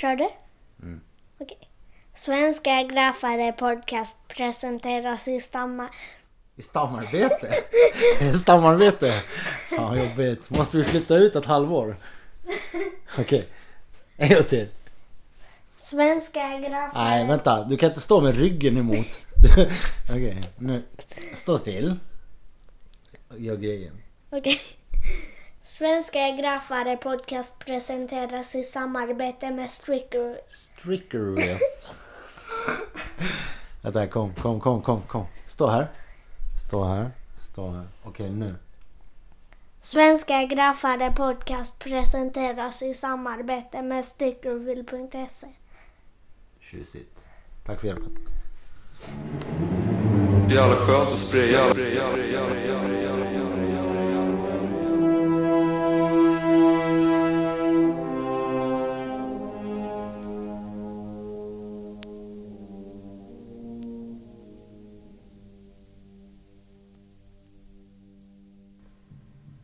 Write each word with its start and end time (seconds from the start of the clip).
Kör 0.00 0.16
du? 0.16 0.28
Mm. 0.82 1.00
Okej. 1.40 1.58
Svenska 2.14 2.82
graffare 2.82 3.52
podcast 3.52 4.16
presenteras 4.28 5.28
i 5.28 5.40
stamma... 5.40 5.88
I 6.56 6.62
stamarbete? 6.62 7.54
Stamarbete? 8.34 9.22
Fan 9.68 9.88
vad 9.88 9.98
jobbigt. 9.98 10.50
Måste 10.50 10.76
vi 10.76 10.84
flytta 10.84 11.16
ut 11.16 11.36
ett 11.36 11.44
halvår? 11.44 11.96
Okej. 13.18 13.48
En 14.16 14.28
gång 14.28 14.44
till. 14.44 14.68
Svenska 15.78 16.58
graffare... 16.58 16.90
Nej 16.94 17.26
vänta, 17.26 17.64
du 17.64 17.76
kan 17.76 17.88
inte 17.88 18.00
stå 18.00 18.20
med 18.20 18.36
ryggen 18.36 18.76
emot. 18.76 19.20
Okej, 20.10 20.36
nu. 20.58 20.82
Stå 21.34 21.58
still. 21.58 21.96
Gör 23.36 23.56
grejen. 23.56 24.02
Okej. 24.30 24.60
Svenska 25.70 26.30
graffare 26.30 26.96
podcast 26.96 27.58
presenteras 27.58 28.54
i 28.54 28.64
samarbete 28.64 29.50
med 29.50 29.70
Stricker... 29.70 30.40
Strickerwheel. 30.50 31.58
Vänta, 33.82 34.06
kom, 34.06 34.34
kom, 34.34 34.60
kom, 34.60 34.82
kom, 34.82 35.02
kom. 35.02 35.26
Stå 35.46 35.66
här. 35.66 35.90
Stå 36.68 36.84
här. 36.84 37.10
Stå 37.38 37.70
här. 37.70 37.84
Okej, 38.02 38.30
nu. 38.30 38.54
Svenska 39.82 40.44
graffare 40.44 41.12
podcast 41.16 41.78
presenteras 41.78 42.82
i 42.82 42.94
samarbete 42.94 43.82
med 43.82 44.04
Stickerville.se. 44.04 45.48
Tjusigt. 46.60 47.20
Tack 47.66 47.80
för 47.80 47.86
hjälpen. 47.86 48.18
Jävla 50.48 50.74
skönt 50.74 51.08
att 51.08 51.18
spraya. 51.18 52.89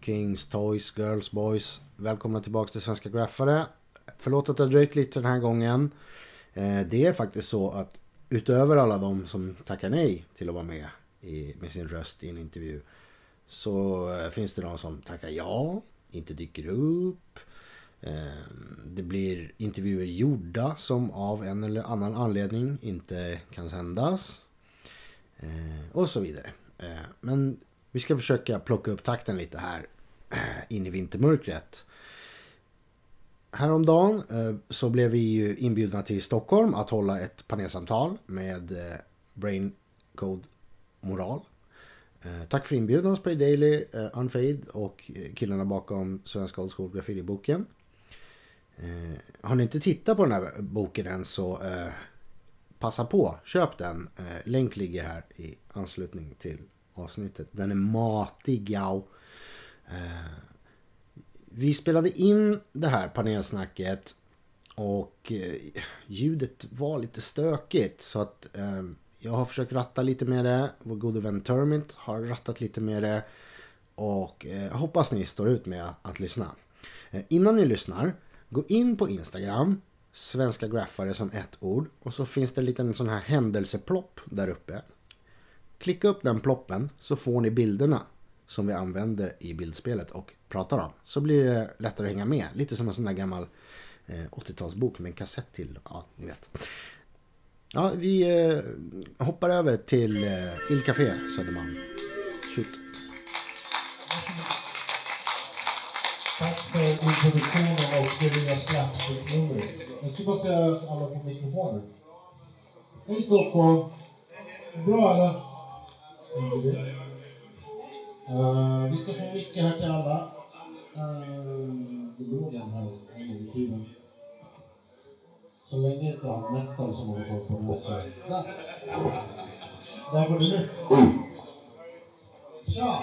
Kings, 0.07 0.45
Toys, 0.45 0.93
Girls, 0.97 1.31
Boys. 1.31 1.81
Välkomna 1.97 2.41
tillbaka 2.41 2.73
till 2.73 2.81
Svenska 2.81 3.09
Graffare. 3.09 3.67
Förlåt 4.19 4.49
att 4.49 4.57
det 4.57 4.63
har 4.63 4.71
dröjt 4.71 4.97
lite 4.97 5.21
den 5.21 5.31
här 5.31 5.39
gången. 5.39 5.91
Eh, 6.55 6.81
det 6.81 7.07
är 7.07 7.13
faktiskt 7.13 7.49
så 7.49 7.71
att 7.71 7.99
utöver 8.29 8.77
alla 8.77 8.99
de 8.99 9.27
som 9.27 9.57
tackar 9.65 9.91
nej 9.91 10.25
till 10.37 10.49
att 10.49 10.55
vara 10.55 10.65
med 10.65 10.89
i, 11.21 11.55
med 11.61 11.73
sin 11.73 11.89
röst 11.89 12.23
i 12.23 12.29
en 12.29 12.39
intervju 12.39 12.81
så 13.49 14.09
eh, 14.13 14.31
finns 14.31 14.53
det 14.55 14.63
de 14.63 14.79
som 14.79 15.03
tackar 15.03 15.29
ja, 15.29 15.83
inte 16.11 16.35
dyker 16.35 16.67
upp. 16.69 17.39
Ehm, 18.01 18.81
det 18.85 19.03
blir 19.03 19.53
intervjuer 19.57 20.07
gjorda 20.07 20.77
som 20.77 21.11
av 21.11 21.45
en 21.45 21.65
eller 21.65 21.83
annan 21.83 22.15
anledning 22.15 22.79
inte 22.83 23.41
kan 23.55 23.71
sändas. 23.71 24.41
Eh, 25.37 25.91
och 25.93 26.11
så 26.11 26.21
vidare. 26.21 26.51
Men 27.21 27.61
vi 27.91 28.01
ska 28.01 28.17
försöka 28.17 28.59
plocka 28.59 28.91
upp 28.91 29.03
takten 29.03 29.39
lite 29.39 29.59
här 29.59 29.87
in 30.69 30.87
i 30.87 30.91
vintermörkret. 30.91 31.85
Häromdagen 33.57 34.23
eh, 34.31 34.55
så 34.71 34.91
blev 34.91 35.11
vi 35.11 35.19
ju 35.19 35.57
inbjudna 35.57 36.03
till 36.03 36.23
Stockholm 36.23 36.75
att 36.75 36.91
hålla 36.91 37.21
ett 37.21 37.49
panelsamtal 37.49 38.19
med 38.27 38.73
eh, 38.73 38.97
Brain 39.35 39.73
Code 40.15 40.43
Moral. 41.01 41.41
Eh, 42.23 42.49
tack 42.49 42.67
för 42.67 42.77
inbjudan 42.77 43.17
Spray 43.17 43.35
Daily, 43.35 43.85
Unfade 44.13 44.59
och 44.73 45.11
killarna 45.35 45.65
bakom 45.65 46.23
Svenska 46.25 46.63
Old 46.63 46.73
School 46.73 46.91
Graffiti-boken. 46.93 47.67
Har 49.41 49.55
ni 49.55 49.63
inte 49.63 49.81
tittat 49.81 50.17
på 50.17 50.25
den 50.25 50.33
här 50.33 50.53
boken 50.59 51.07
än 51.07 51.25
så 51.25 51.63
passa 52.79 53.05
på, 53.05 53.39
köp 53.45 53.79
den. 53.79 54.09
Länk 54.45 54.77
ligger 54.77 55.03
här 55.03 55.25
i 55.37 55.55
anslutning 55.69 56.35
till 56.39 56.59
avsnittet. 56.95 57.49
Den 57.51 57.71
är 57.71 57.75
matig, 57.75 58.71
ja. 58.71 59.05
Eh, 59.89 60.27
vi 61.45 61.75
spelade 61.75 62.21
in 62.21 62.61
det 62.73 62.89
här 62.89 63.09
panelsnacket 63.09 64.15
och 64.75 65.33
eh, 65.33 65.83
ljudet 66.07 66.67
var 66.71 66.99
lite 66.99 67.21
stökigt 67.21 68.03
så 68.03 68.21
att 68.21 68.57
eh, 68.57 68.83
jag 69.19 69.33
har 69.33 69.45
försökt 69.45 69.73
ratta 69.73 70.03
lite 70.03 70.25
med 70.25 70.45
det. 70.45 70.71
Vår 70.83 70.97
gode 70.97 71.21
vän 71.21 71.41
Termint 71.41 71.93
har 71.93 72.21
rattat 72.21 72.61
lite 72.61 72.81
med 72.81 73.03
det 73.03 73.23
och 73.95 74.47
eh, 74.47 74.73
hoppas 74.73 75.11
ni 75.11 75.27
står 75.27 75.49
ut 75.49 75.67
med 75.67 75.85
att, 75.85 75.97
att 76.03 76.21
lyssna. 76.21 76.51
Eh, 77.11 77.23
innan 77.29 77.57
ni 77.57 77.65
lyssnar, 77.65 78.13
gå 78.49 78.65
in 78.69 78.97
på 78.97 79.09
Instagram, 79.09 79.81
svenska 80.13 80.69
graffare 80.69 81.15
som 81.15 81.31
ett 81.31 81.57
ord 81.61 81.89
och 82.03 82.15
så 82.15 82.27
finns 82.27 82.53
det 82.53 82.61
en 82.61 82.65
liten 82.65 82.95
sån 82.95 83.09
här 83.09 83.21
händelseplopp 83.21 84.21
där 84.25 84.49
uppe. 84.49 84.83
Klicka 85.79 86.09
upp 86.09 86.23
den 86.23 86.41
ploppen 86.41 86.91
så 86.99 87.17
får 87.17 87.41
ni 87.41 87.51
bilderna 87.51 88.03
som 88.47 88.67
vi 88.67 88.73
använder 88.73 89.33
i 89.39 89.55
bildspelet 89.55 90.11
och 90.11 90.35
pratar 90.49 90.79
om. 90.79 90.91
Så 91.05 91.21
blir 91.21 91.45
det 91.45 91.71
lättare 91.79 92.07
att 92.07 92.13
hänga 92.13 92.25
med. 92.25 92.47
Lite 92.55 92.77
som 92.77 92.89
en 92.89 92.95
sån 92.95 93.05
där 93.05 93.13
gammal 93.13 93.47
eh, 94.07 94.25
80-talsbok 94.31 94.99
med 94.99 95.11
en 95.11 95.17
kassett 95.17 95.53
till. 95.53 95.79
Ja, 95.85 96.05
ni 96.17 96.27
vet. 96.27 96.59
Ja, 97.69 97.93
vi 97.97 98.23
eh, 98.23 98.59
hoppar 99.27 99.51
över 99.51 99.77
till 99.77 100.25
eh, 100.25 100.31
Il 100.71 100.83
Café 100.83 101.13
Södermalm. 101.37 101.77
Shoot. 102.57 102.67
Tack 106.39 106.59
för 106.59 106.91
introduktionen 106.91 108.03
och 108.03 108.11
det 108.21 108.37
nya 108.37 108.57
slapstick-numret. 108.57 109.87
Jag 110.03 110.11
ska 110.11 110.25
bara 110.25 110.37
säga 110.37 110.59
att 110.59 110.89
alla 110.89 111.09
får 111.09 111.25
mikrofoner. 111.25 111.83
Hej 113.07 113.23
Stockholm! 113.23 113.91
Bra 114.87 115.15
eller? 115.15 117.06
Uh, 118.31 118.91
vi 118.91 118.97
ska 118.97 119.13
få 119.13 119.35
mycket 119.35 119.63
här 119.63 119.77
till 119.77 119.91
alla. 119.91 120.31
Uh, 120.97 122.09
det 122.19 122.25
låg 122.25 122.55
en 122.55 122.71
här 122.71 122.89
en 123.17 123.29
gång 123.29 123.49
i 123.49 123.51
tiden. 123.53 123.85
Så 125.65 125.77
länge 125.77 126.13
inte 126.15 126.31
allt 126.31 126.53
metal 126.53 126.95
som 126.95 127.09
har 127.09 127.25
tagit 127.25 127.49
på 127.49 127.59
mig 127.59 127.81
så... 127.81 127.91
Där! 128.29 128.45
Där 130.13 130.29
var 130.31 130.39
du 130.39 130.49
nu. 130.49 130.69
Tja! 132.67 132.99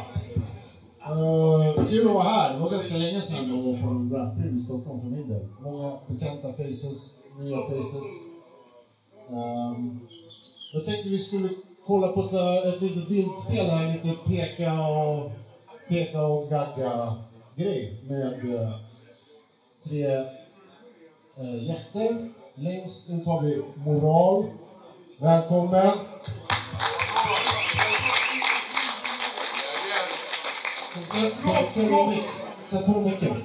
Uh, 1.12 1.88
kul 1.88 2.08
att 2.08 2.14
vara 2.14 2.24
här. 2.24 2.54
Det 2.54 2.60
var 2.60 2.70
ganska 2.70 2.98
länge 2.98 3.22
sedan 3.22 3.50
jag 3.50 3.64
var 3.64 3.82
på 3.82 3.88
en 3.88 4.12
rapprym 4.14 4.58
i 4.58 4.60
Stockholm 4.60 5.02
för 5.02 5.08
min 5.08 5.30
del. 5.30 5.48
Många 5.62 5.98
bekanta 6.08 6.54
faces, 6.54 7.20
nya 7.40 7.58
faces. 7.58 8.04
Um, 9.30 10.08
jag 10.74 10.86
tänkte 10.86 11.10
vi 11.10 11.18
skulle 11.18 11.50
kolla 11.88 12.08
på 12.08 12.24
ett, 12.24 12.32
så 12.32 12.68
ett 12.68 12.82
litet 12.82 13.10
bildspel 13.10 13.70
här, 13.70 13.94
lite 13.94 14.18
peka 14.30 14.88
och, 14.88 15.32
peka 15.88 16.22
och 16.22 16.50
gagga 16.50 17.16
grej 17.56 17.98
med 18.04 18.56
eh, 18.56 18.70
tre 19.84 20.06
eh, 21.38 21.68
gäster. 21.68 22.30
Längst 22.56 23.10
ut 23.10 23.26
har 23.26 23.42
vi 23.42 23.64
Moral. 23.76 24.46
Välkommen! 25.20 25.92
Sätt 32.70 32.86
på 32.86 32.92
micken. 33.02 33.36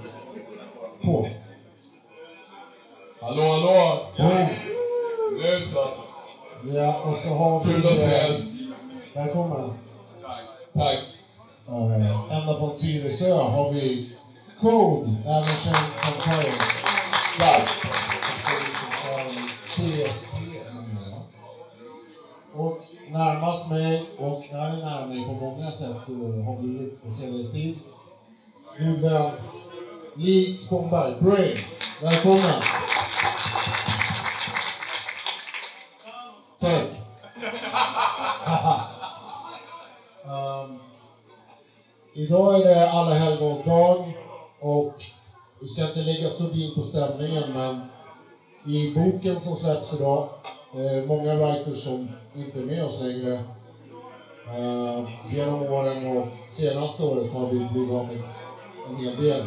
På. 1.03 1.29
Hallå, 3.21 3.43
hallå! 3.43 4.07
På. 4.17 4.49
Nu 5.33 5.63
så. 5.65 6.08
Ja, 6.67 7.03
och 7.03 7.15
så 7.17 7.29
har 7.29 7.65
vi... 7.65 7.75
Kul 7.75 7.87
att 7.87 7.93
ses. 7.93 8.53
Välkommen. 9.15 9.71
Tack. 10.75 10.99
Uh, 11.69 12.33
ända 12.33 12.59
från 12.59 12.79
Tyresö 12.79 13.33
har 13.35 13.73
vi 13.73 14.11
Code, 14.61 15.17
även 15.27 15.45
känd 15.45 15.77
som 15.97 16.33
Kayo. 16.33 16.53
Tack. 17.39 17.69
Och 22.55 22.81
närmast 23.11 23.71
mig, 23.71 24.11
och 24.19 24.45
nej, 24.53 24.77
nära 24.77 25.07
mig 25.07 25.25
på 25.25 25.33
många 25.33 25.73
sätt 25.73 26.09
uh, 26.09 26.45
har 26.45 26.57
blivit 26.63 27.05
på 27.05 27.11
senare 27.11 27.43
tid. 27.43 27.79
Min 28.79 29.03
vän 29.03 29.31
Li 30.17 30.59
Spångberg, 30.59 31.15
Brain. 31.21 31.57
Välkommen! 32.03 32.88
Idag 42.19 42.61
är 42.61 42.65
det 42.65 42.91
alla 42.91 43.15
helgons 43.15 43.65
dag 43.65 44.13
och 44.61 44.95
vi 45.61 45.69
ska 45.69 45.89
inte 45.89 46.01
lägga 46.01 46.29
så 46.29 46.45
på 46.75 46.83
stämningen 46.83 47.53
men 47.53 47.81
i 48.67 48.95
boken 48.95 49.41
som 49.41 49.57
släpps 49.57 50.01
idag, 50.01 50.29
eh, 50.75 51.07
många 51.07 51.35
writers 51.35 51.85
som 51.85 52.09
inte 52.37 52.59
är 52.59 52.65
med 52.65 52.85
oss 52.85 53.01
längre. 53.01 53.35
Eh, 54.57 55.09
genom 55.35 55.63
åren 55.63 56.17
och 56.17 56.27
senaste 56.49 57.03
året 57.03 57.33
har 57.33 57.47
vi 57.47 57.69
blivit 57.73 57.91
av 57.91 58.07
med 58.07 58.23
en 58.91 58.97
hel 58.97 59.23
del. 59.23 59.47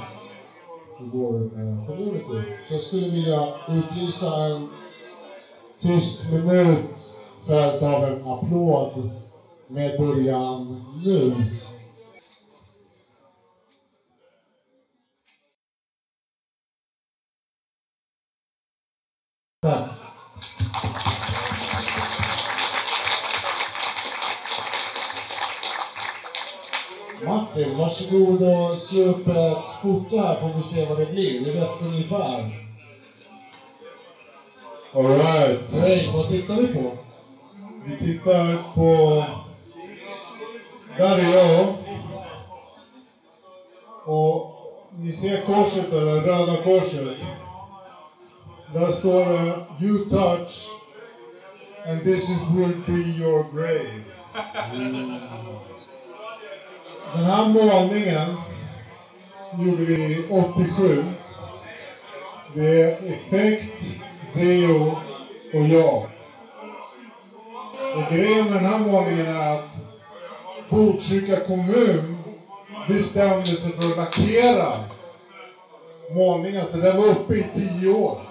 i 1.00 1.09
vår 1.13 1.35
eh, 1.35 1.88
community. 1.88 2.53
Så 2.67 2.74
jag 2.74 2.81
skulle 2.81 3.09
vilja 3.09 3.47
utlysa 3.69 4.45
en 4.45 4.69
tyst 5.79 6.31
minut 6.31 7.19
följt 7.45 7.83
av 7.83 8.03
en 8.03 8.27
applåd 8.27 9.09
med 9.67 10.00
början 10.00 10.85
nu. 11.03 11.35
Martin, 27.51 27.77
varsågod 27.77 28.42
och 28.42 28.77
slå 28.77 29.03
upp 29.03 29.27
ett 29.27 29.65
foto 29.81 30.18
här 30.18 30.39
får 30.39 30.53
vi 30.56 30.62
se 30.62 30.86
vad 30.86 30.98
det 30.98 31.12
blir. 31.12 31.45
Vi 31.45 31.51
vet 31.51 31.81
ungefär. 31.81 32.68
Alright. 34.94 35.59
Hej, 35.71 36.12
vad 36.13 36.27
tittar 36.30 36.56
vi 36.56 36.68
på? 36.68 36.92
Vi 37.86 37.98
tittar 37.98 38.63
på... 38.75 39.24
Där 40.98 41.18
är 41.18 41.38
jag. 41.38 41.75
Och 44.06 44.51
ni 44.98 45.13
ser 45.13 45.42
korset 45.42 45.92
eller 45.92 46.21
röda 46.21 46.63
korset. 46.63 47.18
Där 48.74 48.92
står 48.92 49.25
det 49.25 49.86
You 49.86 50.09
touch 50.09 50.69
and 51.88 52.03
this 52.03 52.30
is 52.30 52.39
will 52.56 52.81
be 52.86 53.24
your 53.24 53.45
grave. 53.53 54.03
Den 57.13 57.24
här 57.24 57.50
målningen 57.50 58.38
gjorde 59.60 59.86
vi 59.86 60.25
87. 60.30 61.04
Det 62.54 62.81
är 62.81 63.13
Effekt, 63.13 63.84
Zeo 64.24 64.98
och 65.54 65.68
jag. 65.68 66.04
Och 67.96 68.13
grejen 68.13 68.46
med 68.46 68.54
den 68.54 68.66
här 68.66 68.80
målningen 68.80 69.28
är 69.28 69.60
att 69.60 69.75
Botkyrka 70.69 71.46
kommun 71.46 72.18
bestämde 72.88 73.46
sig 73.46 73.72
för 73.72 73.92
att 73.92 73.98
lackera 73.98 74.74
målningen, 76.12 76.66
så 76.66 76.78
den 76.78 76.98
var 76.98 77.06
uppe 77.06 77.34
i 77.36 77.46
tio 77.54 77.94
år. 77.94 78.22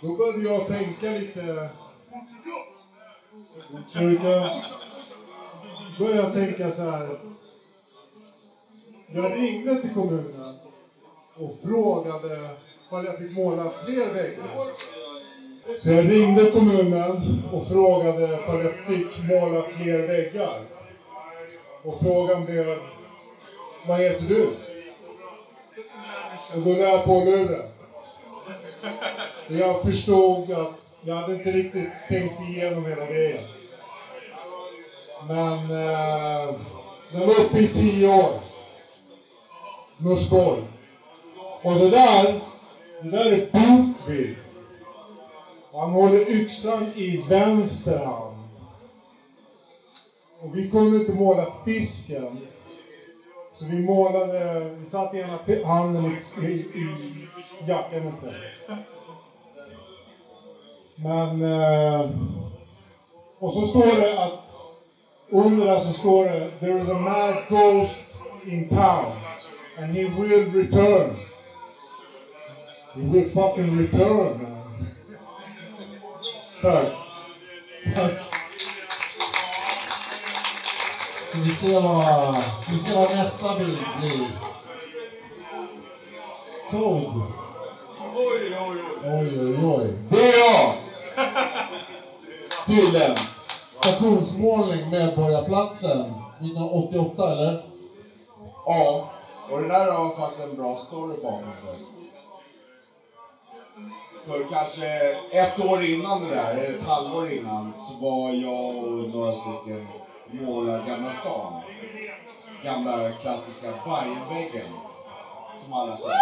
Då 0.00 0.16
började 0.16 0.42
jag 0.42 0.66
tänka 0.66 1.10
lite... 1.10 1.68
Botkyrka. 3.70 4.50
Började 6.00 6.22
jag 6.22 6.32
tänka 6.32 6.70
så 6.70 6.82
här. 6.82 7.08
Jag 9.06 9.32
ringde 9.32 9.80
till 9.80 9.94
kommunen 9.94 10.54
och 11.36 11.58
frågade 11.64 12.50
om 12.90 13.04
jag 13.04 13.18
fick 13.18 13.36
måla 13.36 13.70
fler 13.84 14.14
väggar. 14.14 14.44
Så 15.82 15.90
jag 15.90 16.10
ringde 16.10 16.50
kommunen 16.50 17.42
och 17.52 17.68
frågade 17.68 18.38
om 18.46 18.60
jag 18.60 18.74
fick 18.74 19.18
måla 19.28 19.62
fler 19.62 20.06
väggar. 20.06 20.60
Och 21.82 22.00
frågan 22.00 22.44
blev, 22.44 22.78
vad 23.86 24.00
heter 24.00 24.24
du? 24.28 24.46
Och 26.54 26.62
då 26.64 26.72
la 26.72 26.78
jag 26.78 27.04
på 27.04 27.24
luren. 27.24 27.68
Jag 29.48 29.82
förstod 29.82 30.52
att 30.52 30.74
jag 31.02 31.14
hade 31.14 31.34
inte 31.34 31.52
riktigt 31.52 31.90
tänkt 32.08 32.40
igenom 32.40 32.84
hela 32.84 33.06
grejen. 33.06 33.59
Men 35.28 35.58
eh, 35.58 36.54
den 37.12 37.26
var 37.26 37.40
uppe 37.40 37.58
i 37.58 37.68
tio 37.68 38.08
år. 38.08 38.40
Norsborg. 39.98 40.62
Och 41.62 41.74
det 41.74 41.90
där, 41.90 42.40
det 43.02 43.10
där 43.10 43.32
är 43.32 43.50
Botvid. 43.52 44.36
Han 45.72 45.90
håller 45.90 46.30
yxan 46.30 46.92
i 46.94 47.24
vänster 47.28 47.98
hand. 47.98 48.36
Och 50.40 50.56
vi 50.56 50.70
kunde 50.70 50.96
inte 50.96 51.12
måla 51.12 51.46
fisken. 51.64 52.46
Så 53.52 53.64
vi 53.64 53.80
målade, 53.80 54.70
vi 54.78 54.84
satte 54.84 55.18
ena 55.18 55.38
handen 55.66 56.16
i, 56.42 56.46
i, 56.46 56.80
i 56.80 57.68
jackan 57.68 58.08
istället. 58.08 58.80
Men... 60.96 61.42
Eh, 61.42 62.10
och 63.38 63.52
så 63.52 63.66
står 63.66 64.00
det 64.00 64.24
att 64.24 64.49
under 65.30 65.66
där 65.66 65.80
så 65.80 65.92
står 65.92 66.24
det 66.24 66.50
There 66.60 66.80
is 66.80 66.88
a 66.88 66.98
mad 66.98 67.34
ghost 67.48 68.02
in 68.46 68.68
town 68.68 69.12
and 69.78 69.92
he 69.92 70.04
will 70.04 70.52
return. 70.52 71.16
He 72.94 73.00
will 73.00 73.24
fucking 73.24 73.78
return 73.78 74.42
man. 74.42 74.86
Tack. 76.62 76.92
Tack. 77.94 78.12
Ska 81.30 81.40
vi 81.40 81.50
se 81.50 81.74
vad, 81.74 82.36
ska 82.36 82.72
vi 82.72 82.78
se 82.78 82.94
vad 82.94 83.10
nästa 83.10 83.58
bild 83.58 83.78
blir. 84.00 84.26
Code. 86.70 87.22
Oj, 88.14 88.56
oj, 88.60 88.78
oj. 88.78 88.78
Oj, 89.04 89.40
oj, 89.40 89.58
oj. 89.64 89.94
Det 90.08 90.32
är 90.32 90.38
jag! 90.38 90.74
Tydligen. 92.66 93.16
Stationsmålning 93.80 94.90
Medborgarplatsen 94.90 96.00
1988 96.00 97.32
eller? 97.32 97.62
Ja, 98.66 99.10
och 99.50 99.60
det 99.60 99.68
där 99.68 99.92
har 99.92 100.16
faktiskt 100.16 100.44
en 100.44 100.56
bra 100.56 100.76
story 100.76 101.16
bakom 101.22 101.52
sig. 101.52 101.86
För 104.26 104.54
kanske 104.54 104.86
ett 105.30 105.60
år 105.60 105.84
innan 105.84 106.22
det 106.22 106.34
där, 106.34 106.54
eller 106.54 106.74
ett 106.74 106.82
halvår 106.82 107.32
innan, 107.32 107.72
så 107.78 108.04
var 108.04 108.30
jag 108.30 108.76
och 108.76 109.14
några 109.14 109.32
stycken 109.32 109.86
målade 110.30 110.84
Gamla 110.86 111.12
stan. 111.12 111.52
Gamla 112.64 113.10
klassiska 113.10 113.68
Bajenväggen. 113.86 114.72
Som 115.64 115.72
alla 115.72 115.96
känner. 115.96 116.14